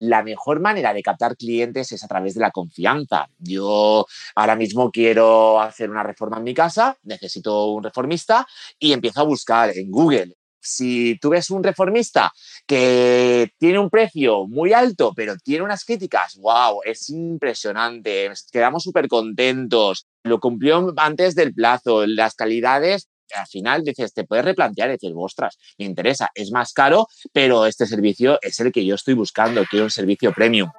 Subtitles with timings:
[0.00, 3.28] la mejor manera de captar clientes es a través de la confianza.
[3.38, 8.46] Yo ahora mismo quiero hacer una reforma en mi casa, necesito un reformista
[8.78, 10.34] y empiezo a buscar en Google.
[10.60, 12.32] Si tú ves un reformista
[12.66, 19.08] que tiene un precio muy alto, pero tiene unas críticas, wow, es impresionante, quedamos súper
[19.08, 24.92] contentos, lo cumplió antes del plazo, las calidades al final dices, te puedes replantear y
[24.92, 29.14] decir, ostras, me interesa, es más caro, pero este servicio es el que yo estoy
[29.14, 30.70] buscando, quiero un servicio premium.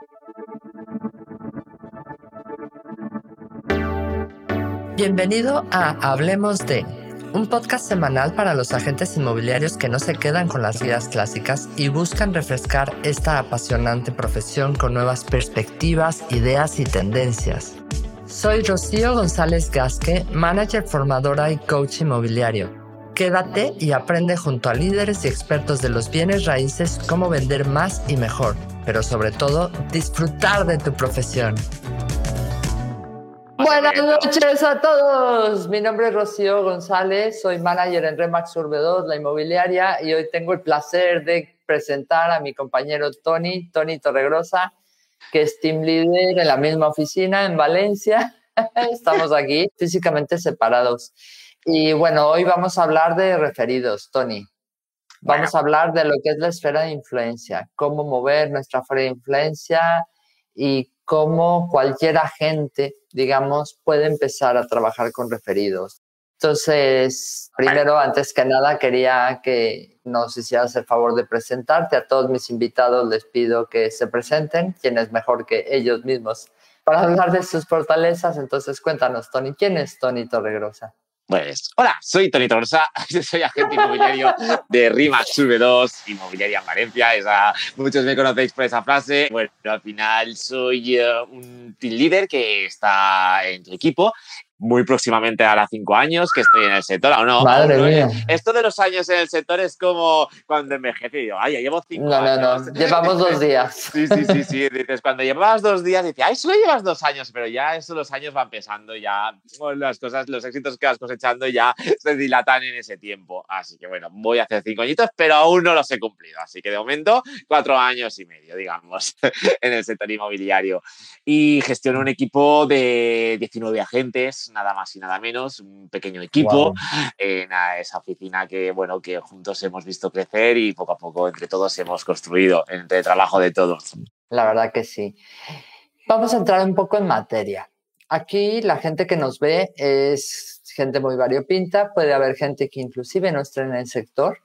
[4.96, 6.86] Bienvenido a Hablemos de,
[7.34, 11.70] un podcast semanal para los agentes inmobiliarios que no se quedan con las guías clásicas
[11.78, 17.79] y buscan refrescar esta apasionante profesión con nuevas perspectivas, ideas y tendencias.
[18.30, 22.70] Soy Rocío González Gasque, manager formadora y coach inmobiliario.
[23.16, 28.04] Quédate y aprende junto a líderes y expertos de los bienes raíces cómo vender más
[28.08, 31.56] y mejor, pero sobre todo disfrutar de tu profesión.
[33.58, 35.68] Buenas noches a todos.
[35.68, 40.30] Mi nombre es Rocío González, soy manager en Remax Urbe 2, la inmobiliaria, y hoy
[40.32, 44.72] tengo el placer de presentar a mi compañero Tony, Tony Torregrosa
[45.32, 48.36] que es team leader en la misma oficina en Valencia.
[48.92, 51.14] Estamos aquí físicamente separados.
[51.66, 54.46] Y bueno, hoy vamos a hablar de referidos, Tony.
[55.22, 59.02] Vamos a hablar de lo que es la esfera de influencia, cómo mover nuestra esfera
[59.02, 59.82] de influencia
[60.56, 66.02] y cómo cualquier agente, digamos, puede empezar a trabajar con referidos.
[66.42, 71.96] Entonces, primero, antes que nada, quería que nos hicieras el favor de presentarte.
[71.96, 76.48] A todos mis invitados les pido que se presenten, quién es mejor que ellos mismos
[76.84, 78.38] para hablar de sus fortalezas.
[78.38, 80.94] Entonces, cuéntanos, Tony, ¿quién es Tony Torregrosa?
[81.28, 82.90] Pues, hola, soy Tony Torregrosa,
[83.24, 84.34] soy agente inmobiliario
[84.68, 87.14] de Rima V2, Inmobiliaria en Valencia.
[87.14, 89.28] Esa, muchos me conocéis por esa frase.
[89.32, 94.12] Bueno, al final soy eh, un team leader que está en tu equipo
[94.60, 97.44] muy próximamente a las cinco años que estoy en el sector, ¿o no?
[97.44, 98.10] Madre mía.
[98.28, 101.60] Esto de los años en el sector es como cuando envejece y digo, ay, ya
[101.62, 102.40] llevo cinco años.
[102.40, 103.90] No, no, llevamos dos días.
[103.94, 104.70] Sí, sí, sí, sí.
[104.70, 108.12] Dices, cuando llevabas dos días, dices, ay, solo llevas dos años, pero ya eso los
[108.12, 109.34] años van pesando, ya
[109.76, 113.46] las cosas, los éxitos que vas cosechando ya se dilatan en ese tiempo.
[113.48, 116.38] Así que bueno, voy a hacer cinco añitos, pero aún no los he cumplido.
[116.42, 119.16] Así que de momento, cuatro años y medio, digamos,
[119.62, 120.84] en el sector inmobiliario.
[121.24, 126.74] Y gestiono un equipo de 19 agentes nada más y nada menos, un pequeño equipo
[127.18, 127.50] en
[127.80, 131.78] esa oficina que, bueno, que juntos hemos visto crecer y poco a poco entre todos
[131.80, 133.94] hemos construido, entre el trabajo de todos.
[134.30, 135.16] La verdad que sí.
[136.08, 137.70] Vamos a entrar un poco en materia.
[138.10, 143.32] Aquí la gente que nos ve es gente muy variopinta, puede haber gente que inclusive
[143.32, 144.40] no esté en el sector,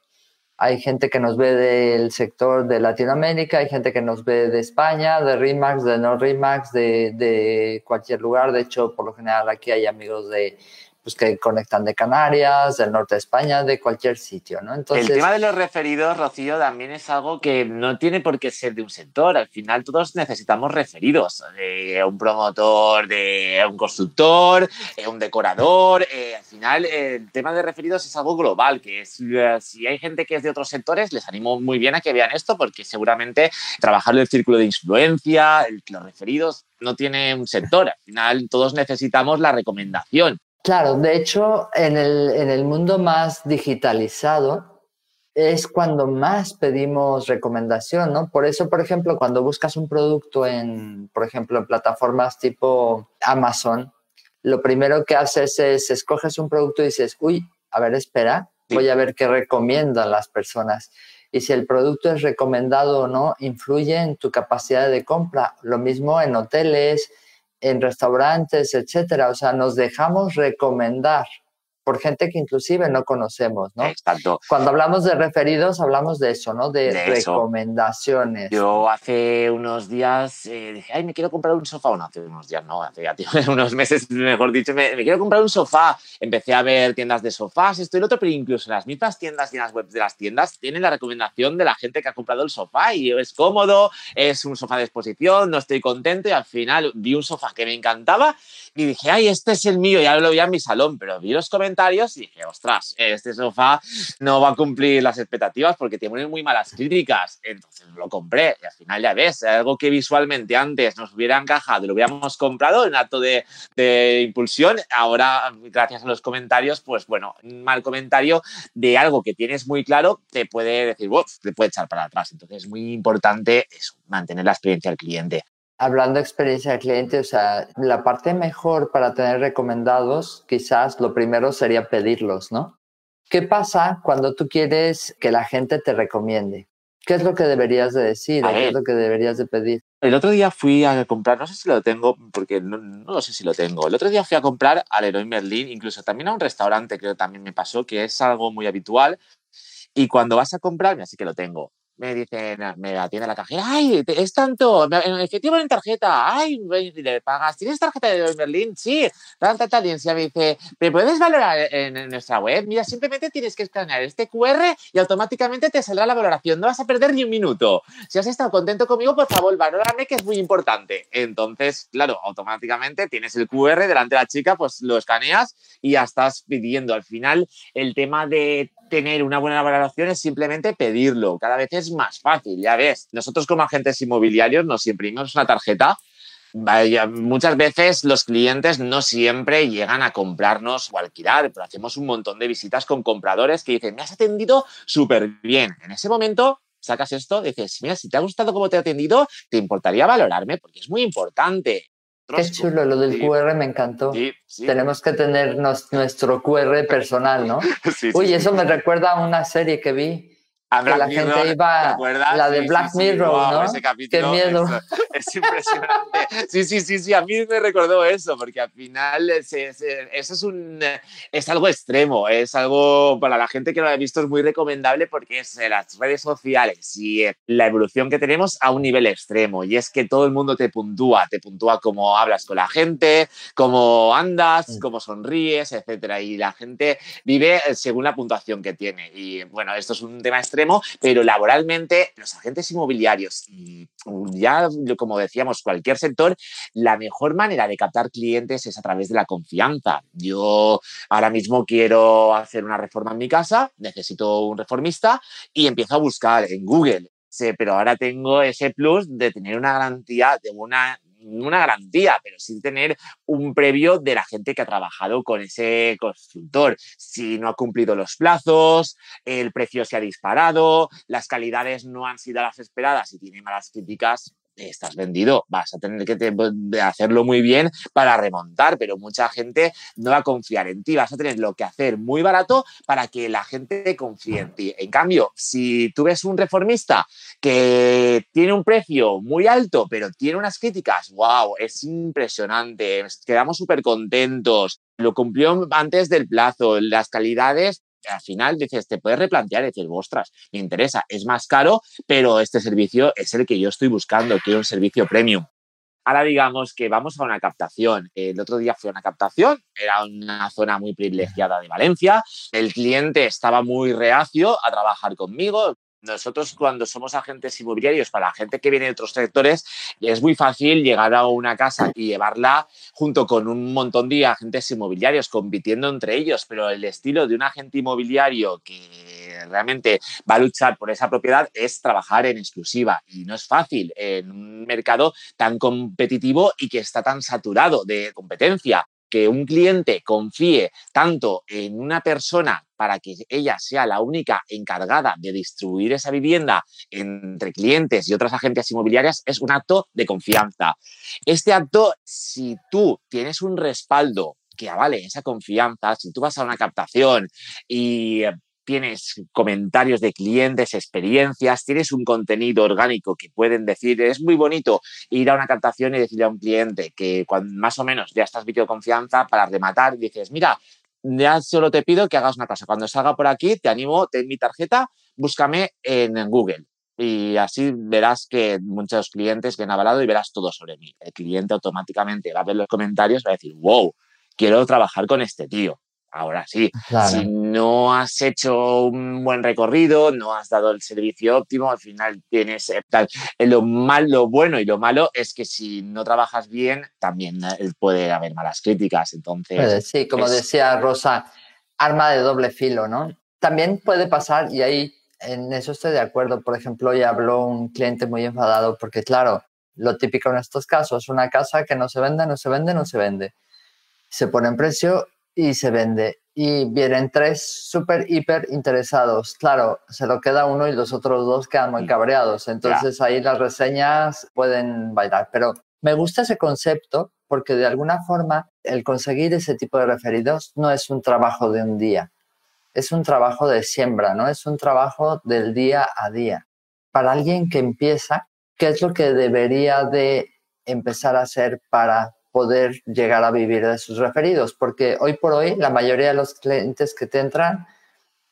[0.56, 4.60] hay gente que nos ve del sector de Latinoamérica, hay gente que nos ve de
[4.60, 8.52] España, de RIMAX, de no RIMAX, de, de cualquier lugar.
[8.52, 10.56] De hecho, por lo general aquí hay amigos de,
[11.04, 14.74] pues que conectan de Canarias, del norte de España, de cualquier sitio, ¿no?
[14.74, 18.50] Entonces, el tema de los referidos, Rocío, también es algo que no tiene por qué
[18.50, 19.36] ser de un sector.
[19.36, 24.66] Al final todos necesitamos referidos, de un promotor, de un constructor,
[24.96, 26.06] de un decorador.
[26.10, 29.98] Eh, al final el tema de referidos es algo global, que es, eh, si hay
[29.98, 32.82] gente que es de otros sectores, les animo muy bien a que vean esto, porque
[32.82, 37.88] seguramente trabajar el círculo de influencia, los referidos, no tiene un sector.
[37.88, 40.38] Al final todos necesitamos la recomendación.
[40.64, 44.80] Claro, de hecho, en el, en el mundo más digitalizado
[45.34, 48.30] es cuando más pedimos recomendación, ¿no?
[48.30, 53.92] Por eso, por ejemplo, cuando buscas un producto en, por ejemplo, en plataformas tipo Amazon,
[54.42, 58.88] lo primero que haces es escoges un producto y dices, uy, a ver, espera, voy
[58.88, 60.90] a ver qué recomiendan las personas.
[61.30, 65.56] Y si el producto es recomendado o no, influye en tu capacidad de compra.
[65.60, 67.10] Lo mismo en hoteles,
[67.60, 69.28] en restaurantes, etcétera.
[69.28, 71.26] O sea, nos dejamos recomendar
[71.84, 73.84] por gente que inclusive no conocemos, ¿no?
[73.84, 74.40] Exacto.
[74.48, 76.70] Cuando hablamos de referidos, hablamos de eso, ¿no?
[76.70, 78.50] De, recomendaciones.
[78.50, 81.94] Yo hace unos días eh, dije, ay, me quiero comprar un sofá.
[81.96, 83.14] No, hace unos días no, hace ya,
[83.48, 85.98] unos meses, mejor dicho, me, quiero comprar un sofá.
[86.18, 89.52] Empecé a ver tiendas de sofás, esto y lo otro, pero incluso las mismas tiendas
[89.52, 92.14] y en las webs de las tiendas tienen la recomendación de la gente que ha
[92.14, 96.32] comprado el sofá y es cómodo, es un sofá de exposición, no estoy contento y
[96.32, 98.36] al final vi un sofá que me encantaba
[98.74, 101.32] y dije, ay, este es el mío, ya lo vi en mi salón, pero vi
[101.32, 103.80] los comentarios comentarios y dije, ostras, este sofá
[104.20, 107.40] no va a cumplir las expectativas porque tiene muy malas críticas.
[107.42, 111.86] Entonces lo compré y al final ya ves, algo que visualmente antes nos hubiera encajado,
[111.86, 113.44] lo hubiéramos comprado en acto de,
[113.74, 118.42] de impulsión, ahora gracias a los comentarios, pues bueno, un mal comentario
[118.74, 121.10] de algo que tienes muy claro te puede decir,
[121.42, 122.30] te puede echar para atrás.
[122.32, 125.44] Entonces es muy importante eso, mantener la experiencia del cliente.
[125.78, 131.12] Hablando de experiencia del cliente, o sea, la parte mejor para tener recomendados, quizás lo
[131.14, 132.78] primero sería pedirlos, ¿no?
[133.28, 136.68] ¿Qué pasa cuando tú quieres que la gente te recomiende?
[137.06, 138.44] ¿Qué es lo que deberías de decir?
[138.44, 139.82] ¿Qué es lo que deberías de pedir?
[140.00, 143.32] El otro día fui a comprar, no sé si lo tengo, porque no, no sé
[143.32, 143.86] si lo tengo.
[143.88, 147.12] El otro día fui a comprar al Leroy Merlin, incluso también a un restaurante, creo
[147.12, 149.18] que también me pasó, que es algo muy habitual.
[149.92, 153.62] Y cuando vas a comprar, así que lo tengo me dicen, me atiende la cajera,
[153.66, 156.58] ay, es tanto, en efectivo en tarjeta, ay,
[156.94, 158.76] le pagas, ¿tienes tarjeta de Berlín?
[158.76, 159.08] Sí,
[159.38, 162.66] tal, tal, y me dice, ¿me puedes valorar en, nuestra web?
[162.66, 166.80] Mira, simplemente tienes que escanear este QR y automáticamente te saldrá la valoración, no vas
[166.80, 167.82] a perder ni un minuto.
[168.08, 171.06] Si has estado contento conmigo, por favor, valórame, que es muy importante.
[171.12, 176.02] Entonces, claro, automáticamente tienes el QR delante de la chica, pues lo escaneas y ya
[176.02, 176.94] estás pidiendo.
[176.94, 181.38] Al final, el tema de tener una buena valoración es simplemente pedirlo.
[181.38, 183.08] Cada vez es más fácil, ya ves.
[183.12, 185.98] Nosotros como agentes inmobiliarios nos imprimimos una tarjeta.
[186.56, 192.06] Vaya, muchas veces los clientes no siempre llegan a comprarnos o alquilar, pero hacemos un
[192.06, 195.76] montón de visitas con compradores que dicen, me has atendido súper bien.
[195.82, 199.26] En ese momento sacas esto, dices, mira, si te ha gustado cómo te he atendido,
[199.48, 201.86] te importaría valorarme porque es muy importante.
[202.26, 204.12] Qué chulo, lo del QR me encantó.
[204.56, 207.60] Tenemos que tener nuestro QR personal, ¿no?
[208.14, 210.33] Uy, eso me recuerda a una serie que vi
[210.82, 211.96] que la gente iba
[212.34, 213.72] la de Black Mirror, ¿no?
[214.10, 214.66] Qué miedo.
[215.12, 216.48] Es, impresionante.
[216.48, 220.80] sí, sí, sí, sí, a mí me recordó eso, porque al final eso es, un,
[221.30, 225.06] es algo extremo, es algo para la gente que lo ha visto es muy recomendable
[225.06, 229.76] porque es las redes sociales y la evolución que tenemos a un nivel extremo y
[229.76, 234.14] es que todo el mundo te puntúa, te puntúa cómo hablas con la gente, cómo
[234.14, 234.78] andas, mm.
[234.78, 239.92] cómo sonríes, etcétera, y la gente vive según la puntuación que tiene y bueno, esto
[239.92, 240.63] es un tema extremo
[241.00, 243.88] pero laboralmente los agentes inmobiliarios y
[244.32, 244.68] ya,
[244.98, 246.36] como decíamos, cualquier sector,
[246.74, 250.02] la mejor manera de captar clientes es a través de la confianza.
[250.12, 255.20] Yo ahora mismo quiero hacer una reforma en mi casa, necesito un reformista
[255.52, 257.10] y empiezo a buscar en Google.
[257.58, 262.60] Pero ahora tengo ese plus de tener una garantía de una una garantía, pero sin
[262.60, 266.76] tener un previo de la gente que ha trabajado con ese constructor.
[266.78, 272.18] Si no ha cumplido los plazos, el precio se ha disparado, las calidades no han
[272.18, 277.42] sido las esperadas y tiene malas críticas, estás vendido, vas a tener que hacerlo muy
[277.42, 281.38] bien para remontar, pero mucha gente no va a confiar en ti, vas a tener
[281.38, 284.74] lo que hacer muy barato para que la gente confíe en ti.
[284.78, 287.06] En cambio, si tú ves un reformista
[287.40, 293.82] que tiene un precio muy alto, pero tiene unas críticas, wow, es impresionante, quedamos súper
[293.82, 299.66] contentos, lo cumplió antes del plazo, las calidades al final dices, te puedes replantear y
[299.66, 303.88] decir, ostras, me interesa, es más caro, pero este servicio es el que yo estoy
[303.88, 305.44] buscando, quiero un servicio premium.
[306.06, 308.10] Ahora digamos que vamos a una captación.
[308.14, 312.22] El otro día fui a una captación, era una zona muy privilegiada de Valencia.
[312.52, 318.32] El cliente estaba muy reacio a trabajar conmigo, nosotros cuando somos agentes inmobiliarios, para la
[318.32, 319.64] gente que viene de otros sectores,
[320.00, 324.70] es muy fácil llegar a una casa y llevarla junto con un montón de agentes
[324.70, 330.38] inmobiliarios compitiendo entre ellos, pero el estilo de un agente inmobiliario que realmente va a
[330.38, 333.02] luchar por esa propiedad es trabajar en exclusiva.
[333.06, 338.12] Y no es fácil en un mercado tan competitivo y que está tan saturado de
[338.14, 344.42] competencia que un cliente confíe tanto en una persona para que ella sea la única
[344.48, 350.06] encargada de distribuir esa vivienda entre clientes y otras agencias inmobiliarias es un acto de
[350.06, 350.74] confianza.
[351.24, 356.44] Este acto, si tú tienes un respaldo que avale esa confianza, si tú vas a
[356.44, 357.28] una captación
[357.68, 358.22] y
[358.64, 364.80] tienes comentarios de clientes, experiencias, tienes un contenido orgánico que pueden decir, es muy bonito
[365.10, 368.44] ir a una captación y decirle a un cliente que más o menos ya estás
[368.44, 370.58] vídeo confianza para rematar, dices, mira,
[371.02, 374.26] ya solo te pido que hagas una cosa, cuando salga por aquí, te animo, ten
[374.26, 376.64] mi tarjeta, búscame en Google.
[376.96, 380.94] Y así verás que muchos clientes han avalado y verás todo sobre mí.
[381.00, 383.92] El cliente automáticamente va a ver los comentarios y va a decir, wow,
[384.36, 385.80] quiero trabajar con este tío.
[386.16, 386.70] Ahora sí,
[387.10, 392.22] si no has hecho un buen recorrido, no has dado el servicio óptimo, al final
[392.30, 393.08] tienes eh, tal.
[393.36, 397.42] Eh, lo malo, lo bueno y lo malo es que si no trabajas bien, también
[397.42, 399.12] eh, puede haber malas críticas.
[399.12, 401.32] Entonces, sí, como decía Rosa,
[401.78, 403.10] arma de doble filo, ¿no?
[403.40, 407.70] También puede pasar, y ahí en eso estoy de acuerdo, por ejemplo, hoy habló un
[407.70, 409.42] cliente muy enfadado porque, claro,
[409.74, 412.84] lo típico en estos casos, una casa que no se vende, no se vende, no
[412.84, 413.34] se vende.
[414.08, 416.20] Se pone en precio y se vende.
[416.34, 419.34] Y vienen tres súper, hiper interesados.
[419.34, 421.86] Claro, se lo queda uno y los otros dos quedan muy mm.
[421.86, 422.48] cabreados.
[422.48, 425.28] Entonces ahí las reseñas pueden bailar.
[425.32, 430.52] Pero me gusta ese concepto porque de alguna forma el conseguir ese tipo de referidos
[430.56, 432.12] no es un trabajo de un día.
[432.72, 434.26] Es un trabajo de siembra, ¿no?
[434.26, 436.48] Es un trabajo del día a día.
[436.90, 440.30] Para alguien que empieza, ¿qué es lo que debería de
[440.64, 444.54] empezar a hacer para poder llegar a vivir de sus referidos?
[444.54, 447.64] Porque hoy por hoy la mayoría de los clientes que te entran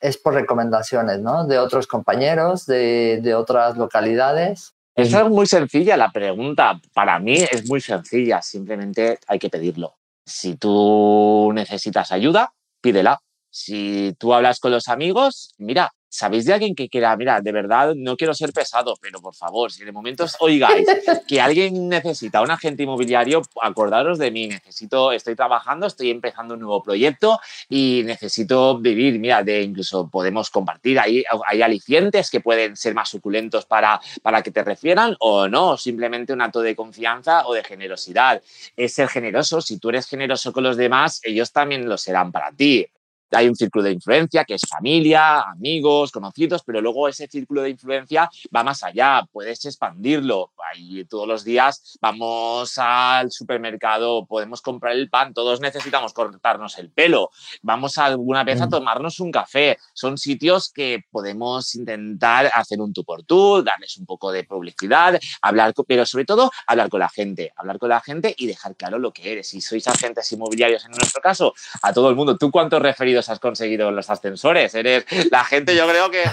[0.01, 1.21] es por recomendaciones.
[1.47, 4.73] De otros compañeros, de, de otras localidades.
[4.93, 6.81] Eso es muy sencilla la pregunta.
[6.93, 9.95] Para mí es muy sencilla, simplemente hay que pedirlo.
[10.25, 13.21] Si tú necesitas ayuda, pídela.
[13.49, 17.95] Si tú hablas con los amigos, mira, ¿sabéis de alguien que quiera, mira, de verdad
[17.95, 20.85] no quiero ser pesado, pero por favor, si de momento oigáis
[21.27, 26.59] que alguien necesita un agente inmobiliario, acordaros de mí, necesito, estoy trabajando, estoy empezando un
[26.59, 32.77] nuevo proyecto y necesito vivir, mira, de incluso podemos compartir, ahí hay alicientes que pueden
[32.77, 37.47] ser más suculentos para, para que te refieran o no, simplemente un acto de confianza
[37.47, 38.39] o de generosidad.
[38.77, 42.51] Es ser generoso, si tú eres generoso con los demás, ellos también lo serán para
[42.51, 42.87] ti
[43.33, 47.71] hay un círculo de influencia que es familia, amigos, conocidos, pero luego ese círculo de
[47.71, 50.51] influencia va más allá, puedes expandirlo.
[50.71, 56.91] Ahí todos los días vamos al supermercado, podemos comprar el pan, todos necesitamos cortarnos el
[56.91, 57.29] pelo,
[57.61, 58.69] vamos alguna vez a mm.
[58.69, 59.77] tomarnos un café.
[59.93, 65.19] Son sitios que podemos intentar hacer un tú por tú, darles un poco de publicidad,
[65.41, 68.99] hablar, pero sobre todo hablar con la gente, hablar con la gente y dejar claro
[68.99, 69.47] lo que eres.
[69.47, 73.39] Si sois agentes inmobiliarios en nuestro caso, a todo el mundo, ¿tú cuántos referidos has
[73.39, 74.73] conseguido los ascensores.
[74.75, 76.23] Eres la gente, yo creo que,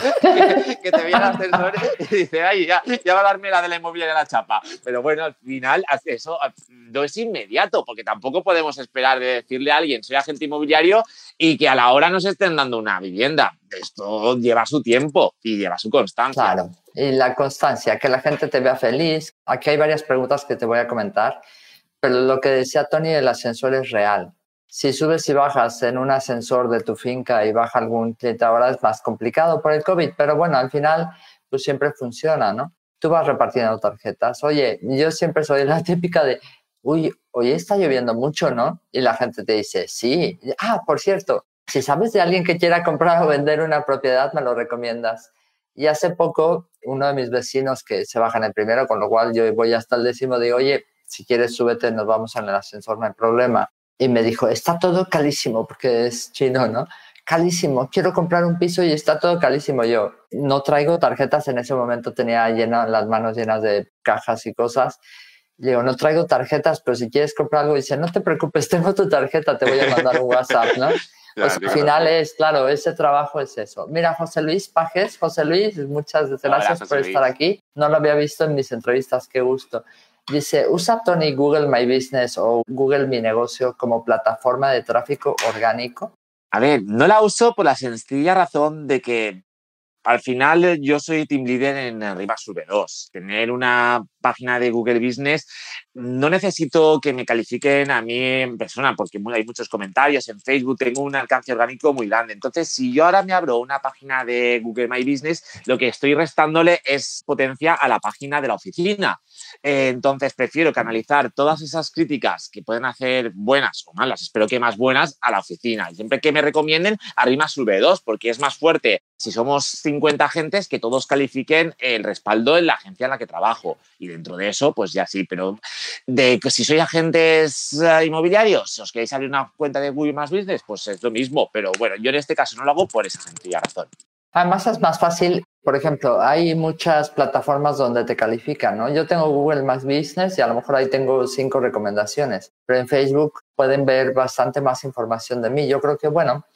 [0.82, 3.76] que, te viene ascensores y dice, ay, ya, ya va a darme la de la
[3.76, 4.60] inmobiliaria la chapa.
[4.84, 9.78] Pero bueno, al final eso no es inmediato, porque tampoco podemos esperar de decirle a
[9.78, 11.02] alguien, soy agente inmobiliario,
[11.38, 13.52] y que a la hora nos estén dando una vivienda.
[13.70, 16.42] Esto lleva su tiempo y lleva su constancia.
[16.42, 19.34] Claro, y la constancia, que la gente te vea feliz.
[19.46, 21.40] Aquí hay varias preguntas que te voy a comentar,
[22.00, 24.32] pero lo que decía Tony, el ascensor es real
[24.72, 28.70] si subes y bajas en un ascensor de tu finca y baja algún cliente ahora
[28.70, 31.10] es más complicado por el COVID, pero bueno, al final
[31.48, 32.72] pues siempre funciona, ¿no?
[33.00, 34.44] Tú vas repartiendo tarjetas.
[34.44, 36.40] Oye, yo siempre soy la típica de,
[36.82, 38.80] uy, hoy está lloviendo mucho, ¿no?
[38.92, 40.38] Y la gente te dice, sí.
[40.60, 44.40] Ah, por cierto, si sabes de alguien que quiera comprar o vender una propiedad, me
[44.40, 45.32] lo recomiendas.
[45.74, 49.08] Y hace poco, uno de mis vecinos que se baja en el primero, con lo
[49.08, 52.54] cual yo voy hasta el décimo, digo, oye, si quieres súbete, nos vamos en el
[52.54, 53.68] ascensor, no hay problema
[54.00, 56.86] y me dijo, está todo calísimo, porque es chino, ¿no?
[57.22, 59.84] Calísimo, quiero comprar un piso y está todo calísimo.
[59.84, 64.54] Yo no traigo tarjetas, en ese momento tenía llena, las manos llenas de cajas y
[64.54, 64.98] cosas.
[65.58, 68.94] Le digo, no traigo tarjetas, pero si quieres comprar algo, dice, no te preocupes, tengo
[68.94, 70.88] tu tarjeta, te voy a mandar un WhatsApp, ¿no?
[71.36, 73.86] Pues al final es, claro, ese trabajo es eso.
[73.86, 77.62] Mira, José Luis Pajes, José Luis, muchas gracias por estar aquí.
[77.76, 79.84] No lo había visto en mis entrevistas, qué gusto.
[80.30, 86.12] Dice, ¿usa Tony Google My Business o Google Mi Negocio como plataforma de tráfico orgánico?
[86.52, 89.42] A ver, no la uso por la sencilla razón de que
[90.04, 93.10] al final yo soy team leader en Arriba Sube 2.
[93.12, 95.46] Tener una página de Google Business
[95.94, 100.78] no necesito que me califiquen a mí en persona porque hay muchos comentarios en Facebook,
[100.78, 102.32] tengo un alcance orgánico muy grande.
[102.32, 106.14] Entonces, si yo ahora me abro una página de Google My Business, lo que estoy
[106.14, 109.20] restándole es potencia a la página de la oficina.
[109.62, 114.60] Eh, entonces, prefiero canalizar todas esas críticas que pueden hacer buenas o malas, espero que
[114.60, 115.90] más buenas, a la oficina.
[115.92, 120.66] siempre que me recomienden, arriba sube 2 porque es más fuerte si somos 50 agentes
[120.66, 123.76] que todos califiquen el respaldo en la agencia en la que trabajo.
[123.98, 125.58] Y dentro de eso, pues ya sí, pero
[126.06, 130.62] de si sois agentes eh, inmobiliarios, os queréis abrir una cuenta de Google Más Business,
[130.66, 131.50] pues es lo mismo.
[131.52, 133.88] Pero bueno, yo en este caso no lo hago por esa sencilla razón.
[134.32, 138.88] Además es más fácil, por ejemplo, hay muchas plataformas donde te califican, ¿no?
[138.88, 142.88] Yo tengo Google Más Business y a lo mejor ahí tengo cinco recomendaciones, pero en
[142.88, 145.66] Facebook pueden ver bastante más información de mí.
[145.66, 146.46] Yo creo que, bueno,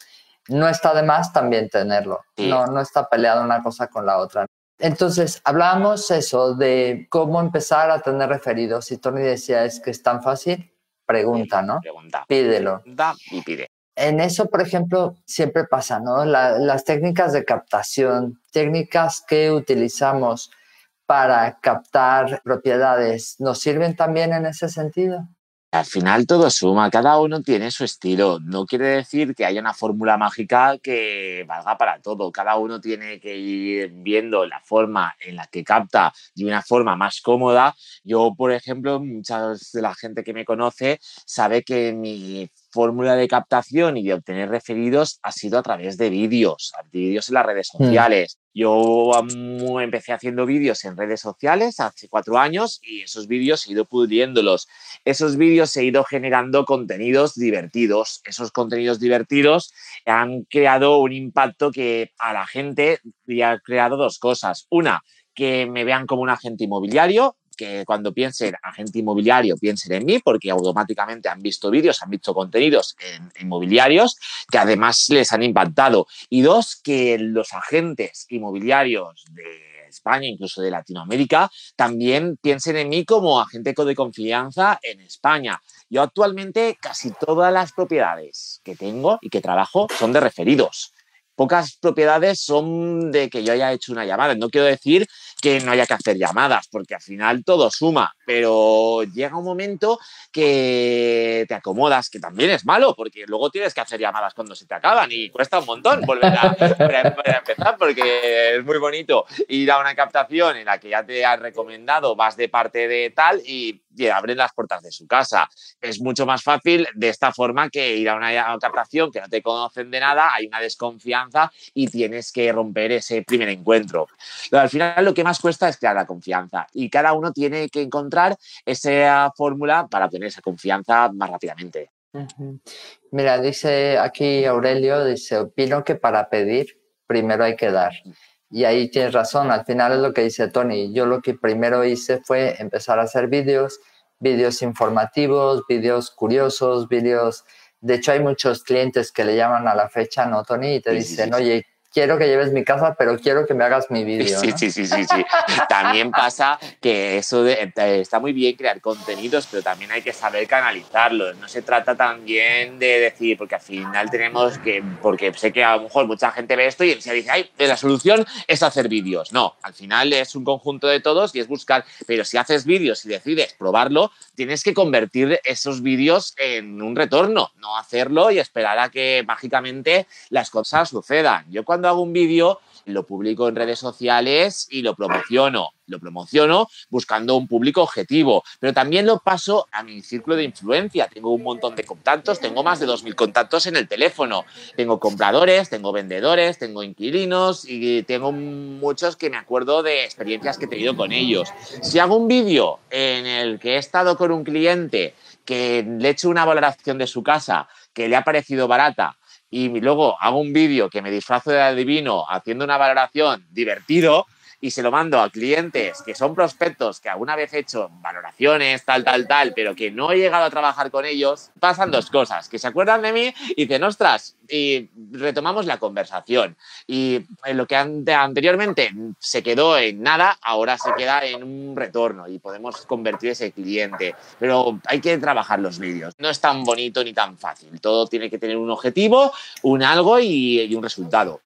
[0.49, 2.21] no está de más también tenerlo.
[2.37, 4.47] No, no está peleada una cosa con la otra.
[4.79, 8.91] Entonces, hablábamos eso de cómo empezar a tener referidos.
[8.91, 10.73] Y Tony decía, es que es tan fácil,
[11.07, 11.81] pregunta, ¿no?
[11.81, 12.25] Pregunta.
[12.29, 12.83] Pídelo.
[12.85, 13.69] Da y pide.
[13.97, 16.25] En eso, por ejemplo, siempre pasa, ¿no?
[16.25, 20.51] las técnicas de captación, técnicas que utilizamos
[21.07, 25.29] para captar propiedades, ¿nos sirven también en ese sentido?
[25.75, 28.39] Al final todo suma, cada uno tiene su estilo.
[28.39, 32.31] No quiere decir que haya una fórmula mágica que valga para todo.
[32.31, 36.95] Cada uno tiene que ir viendo la forma en la que capta de una forma
[36.95, 37.75] más cómoda.
[38.05, 43.29] Yo, por ejemplo, mucha de la gente que me conoce sabe que mi fórmula de
[43.29, 47.71] captación y de obtener referidos ha sido a través de vídeos, vídeos en las redes
[47.73, 47.85] mm.
[47.85, 48.39] sociales.
[48.53, 49.13] Yo
[49.81, 54.69] empecé haciendo vídeos en redes sociales hace cuatro años y esos vídeos he ido pudiéndolos.
[55.05, 58.21] Esos vídeos he ido generando contenidos divertidos.
[58.25, 59.73] Esos contenidos divertidos
[60.05, 63.01] han creado un impacto que a la gente
[63.43, 64.67] ha creado dos cosas.
[64.71, 65.03] Una,
[65.35, 70.19] que me vean como un agente inmobiliario, que cuando piensen agente inmobiliario piensen en mí
[70.19, 74.17] porque automáticamente han visto vídeos, han visto contenidos en, inmobiliarios
[74.51, 76.07] que además les han impactado.
[76.29, 83.05] Y dos, que los agentes inmobiliarios de España, incluso de Latinoamérica, también piensen en mí
[83.05, 85.61] como agente de confianza en España.
[85.89, 90.93] Yo actualmente casi todas las propiedades que tengo y que trabajo son de referidos
[91.35, 94.35] pocas propiedades son de que yo haya hecho una llamada.
[94.35, 95.07] No quiero decir
[95.45, 99.99] que no haya que hacer llamadas, porque al final todo suma, pero llega un momento
[100.33, 104.65] que te acomodas, que también es malo, porque luego tienes que hacer llamadas cuando se
[104.65, 106.57] te acaban y cuesta un montón volver a,
[107.37, 111.39] empezar, porque es muy bonito ir a una captación en la que ya te has
[111.39, 115.49] recomendado, vas de parte de tal y, abren las puertas de su casa.
[115.81, 119.41] Es mucho más fácil de esta forma que ir a una captación que no te
[119.41, 124.09] conocen de nada, hay una desconfianza y tienes que romper ese primer encuentro.
[124.51, 127.83] Al final lo que más cuesta es crear la confianza y cada uno tiene que
[127.83, 131.91] encontrar esa fórmula para obtener esa confianza más rápidamente.
[133.11, 137.93] Mira, dice aquí Aurelio, dice, opino que para pedir primero hay que dar.
[138.51, 140.93] Y ahí tienes razón, al final es lo que dice Tony.
[140.93, 143.81] Yo lo que primero hice fue empezar a hacer vídeos,
[144.21, 147.45] vídeos informativos, vídeos curiosos, vídeos...
[147.81, 150.77] De hecho, hay muchos clientes que le llaman a la fecha, ¿no, Tony?
[150.77, 154.05] Y te dicen, oye, quiero que lleves mi casa, pero quiero que me hagas mi
[154.05, 154.39] vídeo.
[154.39, 155.25] Sí, sí, sí, sí, sí.
[155.69, 160.47] también pasa que eso eh, está muy bien crear contenidos, pero también hay que saber
[160.49, 161.37] canalizarlos.
[161.37, 165.77] No se trata también de decir, porque al final tenemos que, porque sé que a
[165.77, 169.33] lo mejor mucha gente ve esto y se dice, ay, la solución es hacer vídeos.
[169.33, 173.05] No, al final es un conjunto de todos y es buscar, pero si haces vídeos
[173.05, 178.81] y decides probarlo, tienes que convertir esos vídeos en un retorno, no hacerlo y esperar
[178.81, 181.45] a que mágicamente las cosas sucedan.
[181.51, 185.71] Yo cuando hago un vídeo, lo publico en redes sociales y lo promociono.
[185.87, 191.09] Lo promociono buscando un público objetivo, pero también lo paso a mi círculo de influencia.
[191.13, 194.47] Tengo un montón de contactos, tengo más de 2.000 contactos en el teléfono.
[194.77, 200.65] Tengo compradores, tengo vendedores, tengo inquilinos y tengo muchos que me acuerdo de experiencias que
[200.65, 201.51] he tenido con ellos.
[201.83, 206.13] Si hago un vídeo en el que he estado con un cliente que le he
[206.13, 209.19] hecho una valoración de su casa que le ha parecido barata
[209.55, 214.27] y luego hago un vídeo que me disfrazo de adivino haciendo una valoración divertido,
[214.65, 218.83] y se lo mando a clientes que son prospectos que alguna vez he hecho valoraciones,
[218.83, 222.49] tal, tal, tal, pero que no he llegado a trabajar con ellos, pasan dos cosas,
[222.49, 226.57] que se acuerdan de mí y dicen, ostras, y retomamos la conversación.
[226.87, 232.39] Y lo que anteriormente se quedó en nada, ahora se queda en un retorno y
[232.39, 234.15] podemos convertir ese cliente.
[234.39, 236.15] Pero hay que trabajar los vídeos.
[236.17, 237.83] No es tan bonito ni tan fácil.
[237.83, 241.43] Todo tiene que tener un objetivo, un algo y un resultado